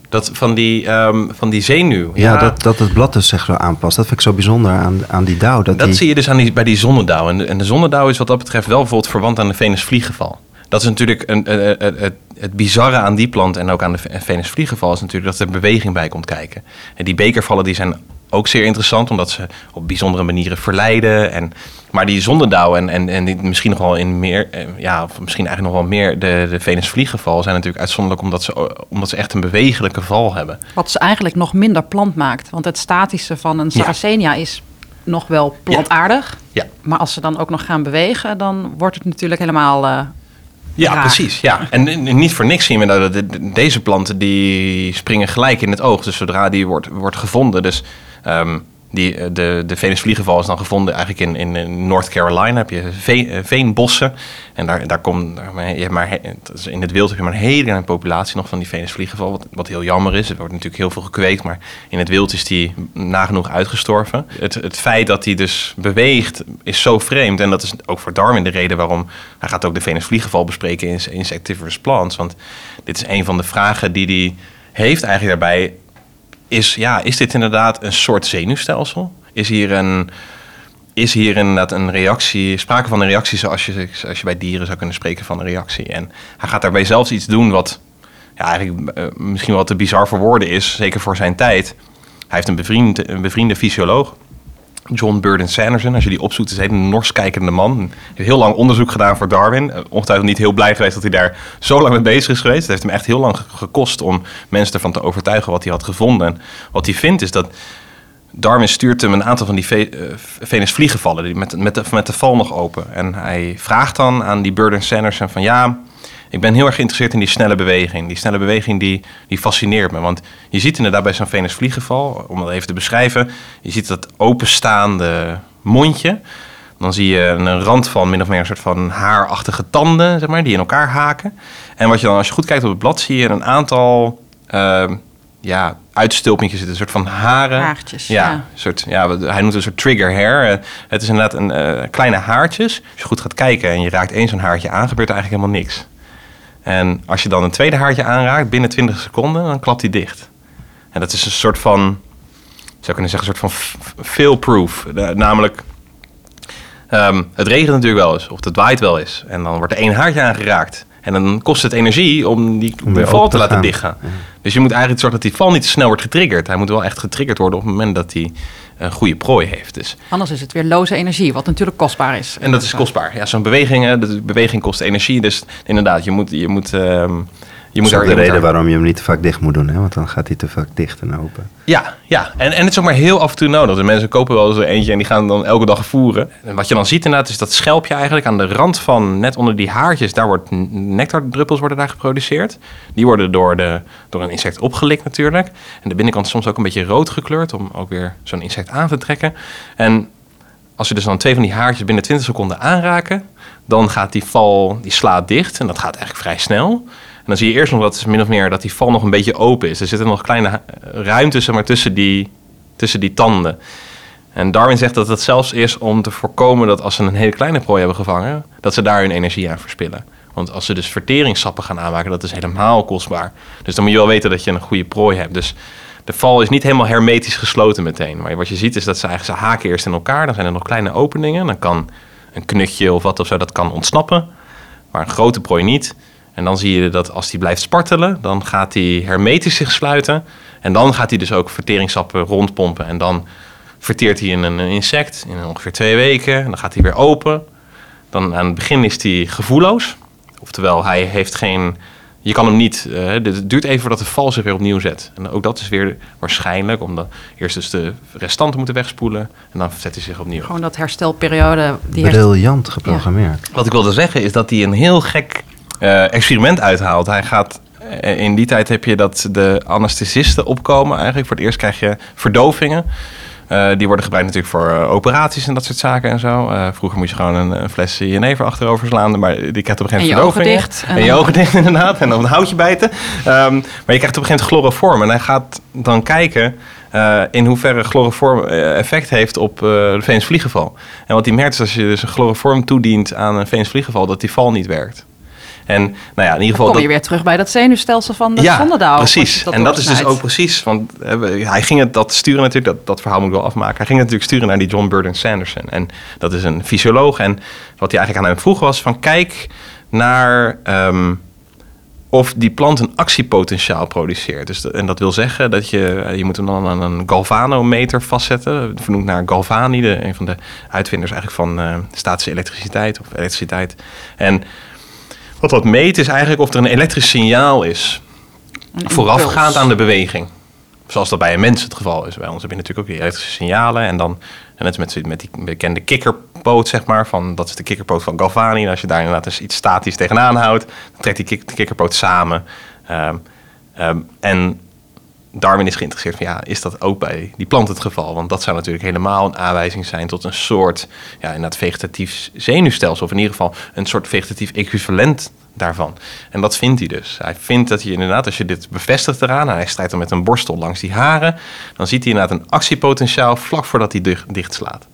[0.10, 2.12] Dat van die, um, van die zenuw.
[2.14, 3.96] Ja, ja, Dat, dat het blad dus zich zo aanpast.
[3.96, 5.62] Dat vind ik zo bijzonder aan, aan die dauw.
[5.62, 7.30] Dat, dat zie je dus aan die, bij die zonnedauw.
[7.30, 10.40] En de, en de zonnedauw is wat dat betreft wel bijvoorbeeld verwant aan de Venusvliegenval.
[10.70, 14.00] Dat is natuurlijk een, het, het, het bizarre aan die plant en ook aan de
[14.20, 16.64] Venusvliegenval is natuurlijk dat er beweging bij komt kijken.
[16.96, 17.96] En die bekervallen die zijn
[18.30, 21.32] ook zeer interessant, omdat ze op bijzondere manieren verleiden.
[21.32, 21.52] En,
[21.92, 25.20] maar die zondendauw en, en, en die misschien nog wel in meer, eh, ja, of
[25.20, 29.16] misschien eigenlijk nog wel meer de, de Venusvliegenval zijn natuurlijk uitzonderlijk omdat ze, omdat ze
[29.16, 30.60] echt een bewegelijke val hebben.
[30.74, 32.50] Wat ze eigenlijk nog minder plant maakt.
[32.50, 34.62] Want het statische van een Sarracenia is
[35.04, 36.38] nog wel plantaardig.
[36.52, 36.66] Ja.
[36.82, 39.86] Maar als ze dan ook nog gaan bewegen, dan wordt het natuurlijk helemaal.
[39.86, 40.00] Uh,
[40.78, 41.42] ja, precies.
[41.42, 41.68] Ja.
[41.70, 46.04] En niet voor niks zien we dat deze planten die springen gelijk in het oog.
[46.04, 47.62] Dus zodra die wordt, wordt gevonden.
[47.62, 47.84] Dus
[48.28, 52.58] Um, die, eh, de, de Venusvliegenval is dan gevonden eigenlijk in, in North Carolina.
[52.58, 54.14] Heb je eh, veenbossen.
[54.54, 55.54] En daar, daar komt,
[55.90, 56.20] maar,
[56.66, 59.32] in het wild heb je maar een hele kleine populatie nog van die Venusvliegenval.
[59.32, 60.30] Wat, wat heel jammer is.
[60.30, 61.44] Er wordt natuurlijk heel veel gekweekt.
[61.44, 61.60] Maar
[61.90, 64.26] in het wild is die nagenoeg uitgestorven.
[64.40, 67.40] Het, het feit dat hij dus beweegt is zo vreemd.
[67.40, 69.08] En dat is ook voor Darwin de reden waarom...
[69.38, 72.16] Hij gaat ook de Venusvliegenval bespreken in Insectivorous Plants.
[72.16, 72.36] Want
[72.84, 75.74] dit is een van de vragen die hij heeft eigenlijk daarbij
[76.48, 79.14] is, ja, is dit inderdaad een soort zenuwstelsel?
[79.34, 80.10] Is hier een,
[80.94, 84.66] is hier inderdaad een reactie, sprake van een reactie zoals je, als je bij dieren
[84.66, 85.86] zou kunnen spreken van een reactie?
[85.86, 87.80] En hij gaat daarbij zelfs iets doen wat
[88.36, 91.76] ja, eigenlijk uh, misschien wel te bizar voor woorden is, zeker voor zijn tijd.
[92.28, 94.16] Hij heeft een, bevriend, een bevriende fysioloog,
[94.94, 95.96] John Burden Sanderson.
[95.96, 97.78] Als je die opzoekt, is een Nors kijkende man.
[97.78, 99.72] Hij heeft heel lang onderzoek gedaan voor Darwin.
[99.72, 102.62] Eh, ongetwijfeld niet heel blij geweest dat hij daar zo lang mee bezig is geweest.
[102.62, 105.84] Het heeft hem echt heel lang gekost om mensen ervan te overtuigen wat hij had
[105.84, 106.28] gevonden.
[106.28, 107.50] En wat hij vindt is dat
[108.32, 112.14] Darwin stuurt hem een aantal van die ve uh, Venusvliegenvallen, met, met, de, met de
[112.14, 112.94] val nog open.
[112.94, 115.80] En hij vraagt dan aan die Burden Sanderson van ja,
[116.30, 118.08] ik ben heel erg geïnteresseerd in die snelle beweging.
[118.08, 120.00] Die snelle beweging die, die fascineert me.
[120.00, 123.30] Want je ziet inderdaad bij zo'n Venusvliegenval, om dat even te beschrijven,
[123.62, 126.20] je ziet dat openstaande mondje.
[126.80, 130.30] Dan zie je een rand van min of meer een soort van haarachtige tanden, zeg
[130.30, 131.40] maar, die in elkaar haken.
[131.76, 134.20] En wat je dan, als je goed kijkt op het blad, zie je een aantal
[134.52, 134.92] uh,
[135.42, 137.62] ja, uitstulpingjes zitten, een soort van haren.
[137.62, 138.08] Haartjes.
[138.08, 138.44] Ja, ja.
[138.54, 140.52] Soort, ja, hij noemt het een soort trigger hair.
[140.52, 142.82] Uh, het is inderdaad een uh, kleine haartjes.
[142.92, 145.44] Als je goed gaat kijken en je raakt één zo'n haartje aan, gebeurt er eigenlijk
[145.44, 145.88] helemaal niks.
[146.68, 150.30] En als je dan een tweede haartje aanraakt, binnen 20 seconden, dan klapt hij dicht.
[150.90, 152.00] En dat is een soort van,
[152.80, 154.88] zou kunnen zeggen, een soort van fail-proof.
[155.14, 155.64] Namelijk,
[156.92, 159.24] um, het regent natuurlijk wel eens, of het waait wel eens.
[159.28, 160.86] En dan wordt er één haartje aangeraakt.
[161.02, 163.98] En dan kost het energie om die, om val te, laten dichtgaan.
[164.42, 166.48] Dus je moet eigenlijk zorgen dat die val niet te snel wordt getriggerd.
[166.48, 168.32] Hij moet wel echt getriggerd worden op het moment dat hij
[168.78, 169.74] een goede prooi heeft.
[169.74, 169.96] Dus.
[170.10, 172.38] Anders is het weer loze energie, wat natuurlijk kostbaar is.
[172.42, 173.16] En dat is kostbaar.
[173.16, 175.22] Ja, zo'n beweging, de beweging kost energie.
[175.22, 177.28] Dus inderdaad, je moet, je moet um,
[177.78, 179.68] je moet dat is de reden waarom je hem niet te vaak dicht moet doen,
[179.68, 179.80] hè?
[179.80, 181.50] want dan gaat hij te vaak dicht en open.
[181.64, 182.32] Ja, ja.
[182.38, 183.76] En, en het is ook maar heel af en toe nodig.
[183.76, 186.30] De mensen kopen wel eens eentje en die gaan dan elke dag voeren.
[186.44, 189.36] En wat je dan ziet inderdaad is dat schelpje eigenlijk aan de rand van, net
[189.36, 192.58] onder die haartjes, daar wordt nectardruppels worden daar geproduceerd.
[192.94, 195.48] Die worden door, de, door een insect opgelikt natuurlijk.
[195.84, 198.70] En de binnenkant is soms ook een beetje rood gekleurd om ook weer zo'n insect
[198.70, 199.34] aan te trekken.
[199.76, 200.10] En
[200.76, 203.24] als je dus dan twee van die haartjes binnen 20 seconden aanraken,
[203.66, 206.88] dan gaat die val, die slaat dicht en dat gaat eigenlijk vrij snel
[207.28, 209.36] dan zie je eerst nog dat min of meer dat die val nog een beetje
[209.36, 209.82] open is.
[209.82, 210.62] Er zitten nog kleine
[210.92, 212.30] ruimtes maar, tussen, die,
[212.76, 213.60] tussen die tanden.
[214.34, 217.32] En Darwin zegt dat het zelfs is om te voorkomen dat als ze een hele
[217.32, 220.06] kleine prooi hebben gevangen, dat ze daar hun energie aan verspillen.
[220.34, 223.34] Want als ze dus verteringssappen gaan aanmaken, dat is helemaal kostbaar.
[223.64, 225.34] Dus dan moet je wel weten dat je een goede prooi hebt.
[225.34, 225.56] Dus
[226.04, 228.22] de val is niet helemaal hermetisch gesloten meteen.
[228.22, 230.26] Maar wat je ziet is dat ze eigenlijk ze haken eerst in elkaar.
[230.26, 231.46] Dan zijn er nog kleine openingen.
[231.46, 231.90] Dan kan
[232.34, 234.28] een knutje of wat of zo dat kan ontsnappen.
[234.92, 235.96] Maar een grote prooi niet.
[236.38, 240.24] En dan zie je dat als die blijft spartelen, dan gaat die hermetisch zich sluiten.
[240.62, 242.86] En dan gaat hij dus ook verteringssappen rondpompen.
[242.86, 243.28] En dan
[243.80, 246.36] verteert hij in een insect in ongeveer twee weken.
[246.36, 247.44] En dan gaat hij weer open.
[248.10, 249.98] Dan aan het begin is hij gevoelloos.
[250.40, 251.78] Oftewel, hij heeft geen.
[252.20, 252.88] Je kan hem niet.
[252.90, 255.12] Uh, het duurt even voordat de val zich weer opnieuw zet.
[255.16, 257.08] En ook dat is weer waarschijnlijk, omdat
[257.38, 259.30] eerst dus de restanten moeten wegspoelen.
[259.52, 260.44] En dan zet hij zich opnieuw.
[260.44, 261.76] Gewoon dat herstelperiode.
[261.90, 263.50] Die Briljant geprogrammeerd.
[263.54, 265.44] Wat ik wilde zeggen is dat hij een heel gek
[265.80, 267.08] uh, experiment uithaalt.
[267.08, 267.60] Hij gaat
[268.02, 271.28] eh, in die tijd heb je dat de anesthesisten opkomen eigenlijk.
[271.28, 272.86] Voor het eerst krijg je verdovingen.
[273.52, 276.52] Uh, die worden gebruikt natuurlijk voor operaties en dat soort zaken en zo.
[276.74, 280.00] Vroeger moest je gewoon een, een fles jenever achterover slaan, maar die krijgt op een
[280.00, 280.62] gegeven moment verdoving.
[280.62, 280.84] dicht.
[280.88, 282.90] En, en je ogen dicht inderdaad, en dan een houtje bijten.
[282.92, 286.56] Um, maar je krijgt op een gegeven moment chloroform en hij gaat dan kijken
[286.96, 290.78] uh, in hoeverre chloroform effect heeft op uh, de venusvliegenval.
[291.08, 294.20] En wat hij merkt is als je dus een chloroform toedient aan een venusvliegenval, dat
[294.20, 295.07] die val niet werkt.
[295.68, 295.82] En
[296.16, 296.66] nou ja, in ieder geval.
[296.66, 298.98] Dan kom je weer terug bij dat zenuwstelsel van de ja, zonnedaal.
[298.98, 299.44] Precies.
[299.44, 300.64] en dat is dus ook precies.
[300.64, 300.92] Want
[301.44, 303.78] hij ging het dat sturen natuurlijk, dat, dat verhaal moet ik wel afmaken.
[303.78, 305.70] Hij ging het natuurlijk sturen naar die John Burden Sanderson.
[305.70, 305.88] En
[306.18, 307.20] dat is een fysioloog.
[307.20, 307.40] En
[307.78, 309.48] wat hij eigenlijk aan hem vroeg was: van kijk
[309.90, 310.60] naar.
[310.64, 311.26] Um,
[312.10, 314.48] of die plant een actiepotentiaal produceert.
[314.48, 318.76] Dus en dat wil zeggen dat je, je moet hem dan aan een galvanometer vastzetten,
[318.82, 320.36] vernoemd naar Galvani, de, een van de
[320.70, 323.76] uitvinders eigenlijk van uh, statische elektriciteit of elektriciteit.
[324.16, 324.44] En
[325.40, 328.02] wat dat meet is eigenlijk of er een elektrisch signaal is.
[328.76, 330.28] Voorafgaand aan de beweging.
[330.88, 332.18] Zoals dat bij een mens het geval is.
[332.18, 333.84] Bij ons heb je natuurlijk ook die elektrische signalen.
[333.84, 334.20] En dan,
[334.56, 337.08] en net met, met die bekende kikkerpoot, zeg maar.
[337.08, 338.64] Van, dat is de kikkerpoot van Galvani.
[338.64, 341.94] En als je daar inderdaad eens iets statisch tegenaan houdt, dan trekt die kik, kikkerpoot
[341.94, 342.44] samen.
[342.92, 343.22] Um,
[343.80, 344.60] um, en
[345.32, 348.14] Darwin is geïnteresseerd van ja, is dat ook bij die plant het geval?
[348.14, 350.88] Want dat zou natuurlijk helemaal een aanwijzing zijn tot een soort,
[351.20, 353.06] ja, inderdaad vegetatief zenuwstelsel.
[353.06, 355.98] Of in ieder geval een soort vegetatief equivalent daarvan.
[356.30, 357.18] En dat vindt hij dus.
[357.22, 360.12] Hij vindt dat je inderdaad, als je dit bevestigt eraan, en hij strijdt dan met
[360.12, 361.36] een borstel langs die haren,
[361.76, 364.88] dan ziet hij inderdaad een actiepotentiaal vlak voordat hij dicht, slaat.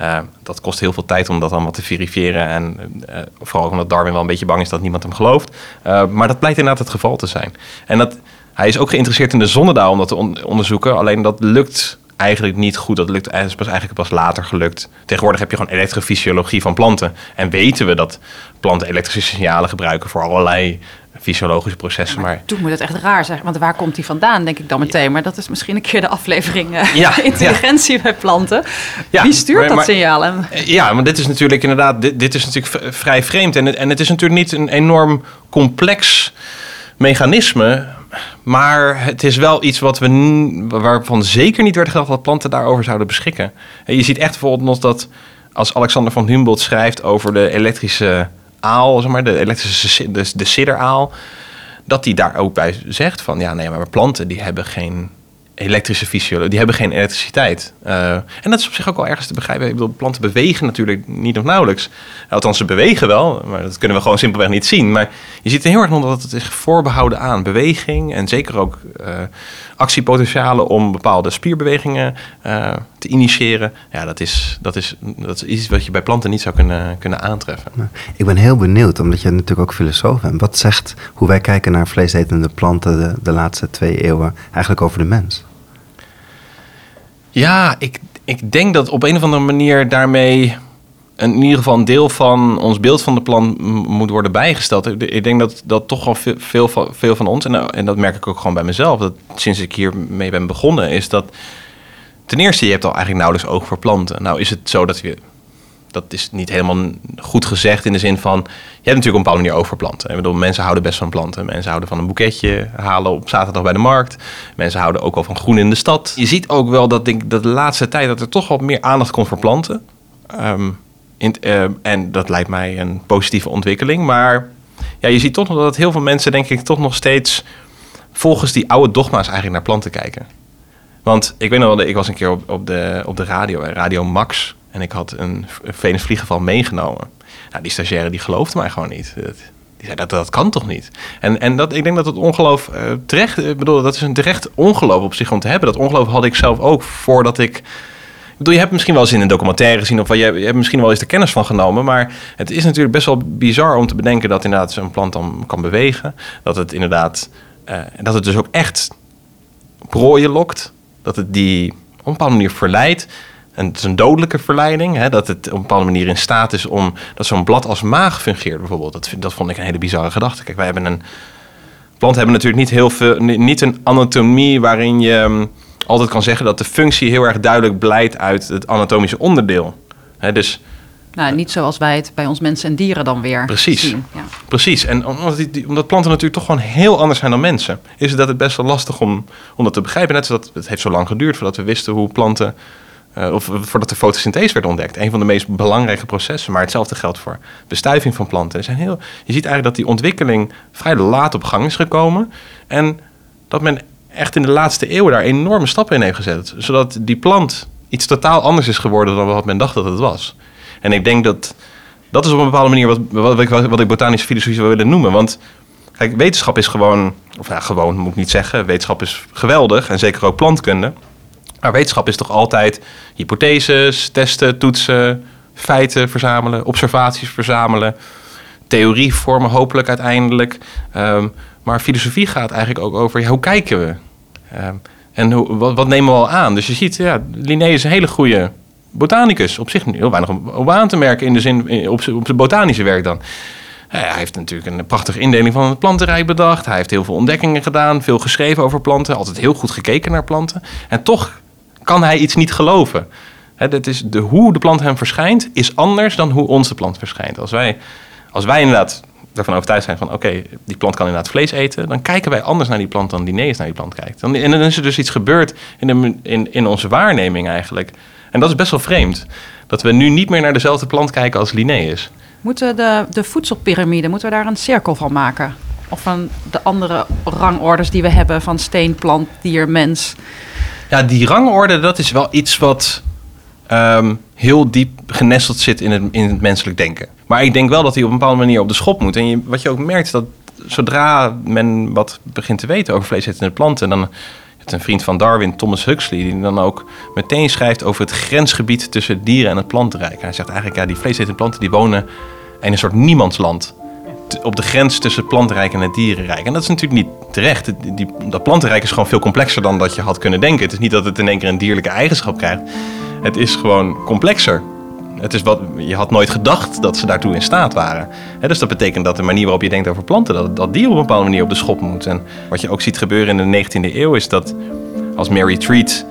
[0.00, 2.46] Uh, dat kost heel veel tijd om dat allemaal te verifiëren.
[2.46, 2.76] En
[3.08, 5.56] uh, vooral omdat Darwin wel een beetje bang is dat niemand hem gelooft.
[5.86, 7.54] Uh, maar dat blijkt inderdaad het geval te zijn.
[7.86, 8.16] En dat,
[8.54, 10.96] hij is ook geïnteresseerd in de zonnedaal om dat te onderzoeken.
[10.96, 12.96] Alleen dat lukt eigenlijk niet goed.
[12.96, 14.88] Dat lukt is pas eigenlijk pas later gelukt.
[15.04, 17.14] Tegenwoordig heb je gewoon elektrofysiologie van planten.
[17.36, 18.18] En weten we dat
[18.60, 20.80] planten elektrische signalen gebruiken voor allerlei
[21.20, 22.20] fysiologische processen.
[22.20, 23.40] maar, toen moet het echt raar zijn.
[23.44, 25.12] Want waar komt die vandaan, denk ik dan meteen.
[25.12, 28.64] Maar dat is misschien een keer de aflevering uh, ja, intelligentie bij planten.
[29.10, 30.34] Wie stuurt dat signaal?
[30.64, 33.56] Ja, maar dit is natuurlijk inderdaad, dit, dit is natuurlijk vrij vreemd.
[33.56, 36.32] En, en het is natuurlijk niet een enorm complex
[37.00, 37.86] mechanisme.
[38.42, 42.84] Maar het is wel iets wat we, waarvan zeker niet werd gedacht dat planten daarover
[42.84, 43.52] zouden beschikken.
[43.84, 45.08] En je ziet echt bijvoorbeeld nog dat
[45.52, 48.28] als Alexander van Humboldt schrijft over de elektrische
[48.60, 51.12] aal, zeg maar, de elektrische de, de sidderaal,
[51.84, 55.10] dat hij daar ook bij zegt van ja, nee, maar planten die hebben geen
[55.60, 57.72] elektrische fysiologie, die hebben geen elektriciteit.
[57.86, 59.66] Uh, en dat is op zich ook wel ergens te begrijpen.
[59.66, 61.90] Ik bedoel, planten bewegen natuurlijk niet of nauwelijks.
[62.28, 64.92] Althans, ze bewegen wel, maar dat kunnen we gewoon simpelweg niet zien.
[64.92, 65.10] Maar
[65.42, 69.06] je ziet heel erg nog dat het is voorbehouden aan beweging en zeker ook uh,
[69.76, 72.14] actiepotentialen om bepaalde spierbewegingen
[72.46, 73.72] uh, te initiëren.
[73.92, 76.98] Ja, dat is, dat, is, dat is iets wat je bij planten niet zou kunnen,
[76.98, 77.90] kunnen aantreffen.
[78.16, 80.40] Ik ben heel benieuwd, omdat je natuurlijk ook filosoof bent.
[80.40, 84.98] Wat zegt hoe wij kijken naar vleesetende planten de, de laatste twee eeuwen eigenlijk over
[84.98, 85.44] de mens?
[87.30, 90.56] Ja, ik, ik denk dat op een of andere manier daarmee
[91.16, 93.56] in ieder geval een deel van ons beeld van de plan
[93.86, 95.02] moet worden bijgesteld.
[95.02, 98.16] Ik denk dat, dat toch al veel, veel, veel van ons, en, en dat merk
[98.16, 101.24] ik ook gewoon bij mezelf, dat sinds ik hiermee ben begonnen, is dat
[102.26, 104.22] ten eerste, je hebt al eigenlijk nauwelijks oog voor planten.
[104.22, 105.16] Nou is het zo dat je
[105.90, 108.38] dat is niet helemaal goed gezegd in de zin van...
[108.38, 110.10] je hebt natuurlijk op een bepaalde manier over planten.
[110.10, 111.46] Ik bedoel, mensen houden best van planten.
[111.46, 114.16] Mensen houden van een boeketje halen op zaterdag bij de markt.
[114.56, 116.12] Mensen houden ook wel van groen in de stad.
[116.16, 118.80] Je ziet ook wel dat, denk, dat de laatste tijd dat er toch wat meer
[118.80, 119.86] aandacht komt voor planten.
[120.40, 120.78] Um,
[121.16, 124.04] in, uh, en dat lijkt mij een positieve ontwikkeling.
[124.04, 124.48] Maar
[124.98, 127.44] ja, je ziet toch nog dat heel veel mensen, denk ik, toch nog steeds...
[128.12, 130.26] volgens die oude dogma's eigenlijk naar planten kijken.
[131.02, 133.60] Want ik weet nog wel, ik was een keer op, op, de, op de radio,
[133.60, 137.08] Radio Max en ik had een Venus vliegenval meegenomen.
[137.50, 139.14] Nou, die stagiaire die geloofde mij gewoon niet.
[139.14, 140.90] Die zei, dat, dat kan toch niet?
[141.20, 143.56] En, en dat, ik denk dat het ongeloof uh, terecht...
[143.56, 145.72] Bedoel, dat is een terecht ongeloof op zich om te hebben.
[145.72, 147.56] Dat ongeloof had ik zelf ook voordat ik...
[147.56, 150.00] Ik bedoel, je hebt misschien wel eens in een documentaire gezien...
[150.00, 151.84] of je, je hebt misschien wel eens de kennis van genomen...
[151.84, 154.28] maar het is natuurlijk best wel bizar om te bedenken...
[154.28, 156.14] dat inderdaad zo'n plant dan kan bewegen.
[156.42, 157.28] Dat het inderdaad...
[157.68, 158.90] Uh, dat het dus ook echt
[159.88, 160.72] prooien lokt.
[161.02, 163.06] Dat het die op een bepaalde manier verleidt.
[163.60, 164.96] En het is een dodelijke verleiding.
[164.96, 166.92] Hè, dat het op een bepaalde manier in staat is om...
[167.14, 168.92] dat zo'n blad als maag fungeert bijvoorbeeld.
[168.92, 170.44] Dat, dat vond ik een hele bizarre gedachte.
[170.44, 171.02] Kijk, wij hebben een...
[171.98, 173.16] Planten hebben natuurlijk niet heel veel...
[173.18, 175.50] niet een anatomie waarin je um,
[175.86, 176.44] altijd kan zeggen...
[176.44, 179.76] dat de functie heel erg duidelijk blijkt uit het anatomische onderdeel.
[180.18, 180.60] Hè, dus...
[181.12, 183.80] Nou, niet zoals wij het bij ons mensen en dieren dan weer Precies.
[183.80, 184.04] zien.
[184.14, 184.24] Ja.
[184.48, 184.84] Precies.
[184.84, 187.80] En omdat, die, omdat planten natuurlijk toch gewoon heel anders zijn dan mensen...
[187.96, 189.24] is het dat het best wel lastig om,
[189.56, 190.14] om dat te begrijpen.
[190.14, 192.54] Net zoals het heeft zo lang geduurd voordat we wisten hoe planten
[193.18, 194.96] uh, of voordat de fotosynthese werd ontdekt.
[194.96, 196.52] Een van de meest belangrijke processen.
[196.52, 197.38] Maar hetzelfde geldt voor
[197.68, 198.58] bestuiving van planten.
[198.58, 202.32] Er zijn heel, je ziet eigenlijk dat die ontwikkeling vrij laat op gang is gekomen.
[202.66, 203.00] En
[203.48, 203.78] dat men
[204.14, 206.54] echt in de laatste eeuwen daar enorme stappen in heeft gezet.
[206.56, 210.36] Zodat die plant iets totaal anders is geworden dan wat men dacht dat het was.
[210.80, 211.54] En ik denk dat
[212.10, 214.88] dat is op een bepaalde manier wat, wat, ik, wat ik botanische filosofie zou willen
[214.88, 215.12] noemen.
[215.12, 215.38] Want
[215.96, 219.98] kijk, wetenschap is gewoon, of nou gewoon moet ik niet zeggen, wetenschap is geweldig en
[219.98, 220.92] zeker ook plantkunde.
[221.60, 222.80] Maar wetenschap is toch altijd
[223.14, 227.96] hypotheses, testen, toetsen, feiten verzamelen, observaties verzamelen,
[228.66, 230.58] theorie vormen hopelijk uiteindelijk.
[230.92, 231.28] Ehm,
[231.62, 233.94] maar filosofie gaat eigenlijk ook over hoe kijken we?
[234.66, 234.82] Um,
[235.12, 236.54] en hoe, wat, nemen we al aan?
[236.54, 238.50] Dus je ziet, ja, Linné is een hele goede
[238.90, 239.58] botanicus.
[239.58, 243.04] Op zich heel weinig om, aan te merken in de zin op zijn botanische werk
[243.04, 243.20] dan.
[243.88, 246.66] Hij heeft natuurlijk een prachtige indeling van het plantenrijk bedacht.
[246.66, 250.24] Hij heeft heel veel ontdekkingen gedaan, veel geschreven over planten, altijd heel goed gekeken naar
[250.24, 250.62] planten.
[250.88, 251.40] En toch
[251.82, 253.06] kan hij iets niet geloven.
[253.56, 257.38] dat is de, hoe de plant hem verschijnt, is anders dan hoe onze plant verschijnt.
[257.38, 257.76] Als wij,
[258.30, 259.02] als wij inderdaad
[259.34, 262.68] ervan overtuigd zijn van oké, die plant kan inderdaad vlees eten, dan kijken wij anders
[262.68, 264.20] naar die plant dan Linnaeus naar die plant kijkt.
[264.20, 267.90] Dan, en dan is er dus iets gebeurd in, in, in onze waarneming eigenlijk.
[268.30, 269.26] En dat is best wel vreemd.
[269.66, 272.10] Dat we nu niet meer naar dezelfde plant kijken als Linnaeus.
[272.40, 275.54] Moeten de, de voedselpyramide, moeten we daar een cirkel van maken?
[275.88, 280.14] Of van de andere rangorders die we hebben van steen, plant, dier, mens?
[280.90, 283.02] Ja, die rangorde, dat is wel iets wat
[283.66, 287.08] ehm, heel diep genesteld zit in het, in het menselijk denken.
[287.26, 289.16] Maar ik denk wel dat hij op een bepaalde manier op de schop moet.
[289.16, 290.24] En je, wat je ook merkt, dat
[290.66, 294.08] zodra men wat begint te weten over vleesetende planten, dan
[294.58, 296.84] het een vriend van Darwin, Thomas Huxley, die dan ook
[297.14, 300.22] meteen schrijft over het grensgebied tussen dieren en het plantenrijk.
[300.22, 302.06] Hij zegt eigenlijk, ja, die vleesetende planten die wonen
[302.60, 303.74] in een soort niemandsland.
[304.42, 306.46] Op de grens tussen plantenrijk en het dierenrijk.
[306.46, 307.72] En dat is natuurlijk niet terecht.
[307.96, 310.62] Die, dat plantenrijk is gewoon veel complexer dan dat je had kunnen denken.
[310.62, 312.62] Het is niet dat het in één keer een dierlijke eigenschap krijgt.
[313.22, 314.62] Het is gewoon complexer.
[315.20, 318.08] Het is wat, je had nooit gedacht dat ze daartoe in staat waren.
[318.40, 320.92] dus dat betekent dat de manier waarop je denkt over planten, dat, dat die op
[320.92, 322.06] een bepaalde manier op de schop moet.
[322.06, 324.54] En wat je ook ziet gebeuren in de 19e eeuw is dat
[325.16, 326.04] als Mary Treat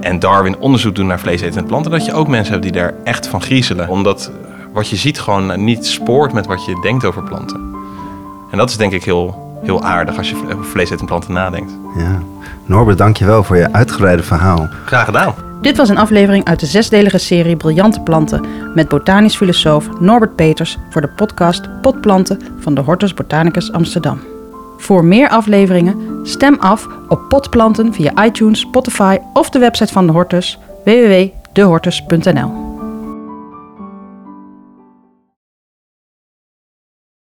[0.00, 3.26] en, Darwin onderzoek doen naar vleesetende planten, dat je ook mensen hebt die daar echt
[3.26, 3.88] van griezelen.
[3.88, 4.30] Omdat
[4.78, 7.74] wat je ziet gewoon niet spoort met wat je denkt over planten.
[8.50, 11.72] En dat is denk ik heel, heel aardig als je over vleesetende planten nadenkt.
[11.96, 12.22] Ja.
[12.64, 14.68] Norbert, dankjewel voor je uitgebreide verhaal.
[14.84, 15.34] Graag gedaan.
[15.60, 20.76] Dit was een aflevering uit de zesdelige serie Briljante Planten met botanisch filosoof Norbert Peters
[20.90, 24.20] voor de podcast Potplanten van de Hortus Botanicus Amsterdam.
[24.76, 30.12] Voor meer afleveringen stem af op potplanten via iTunes, Spotify of de website van de
[30.12, 32.67] Hortus www.dehortus.nl.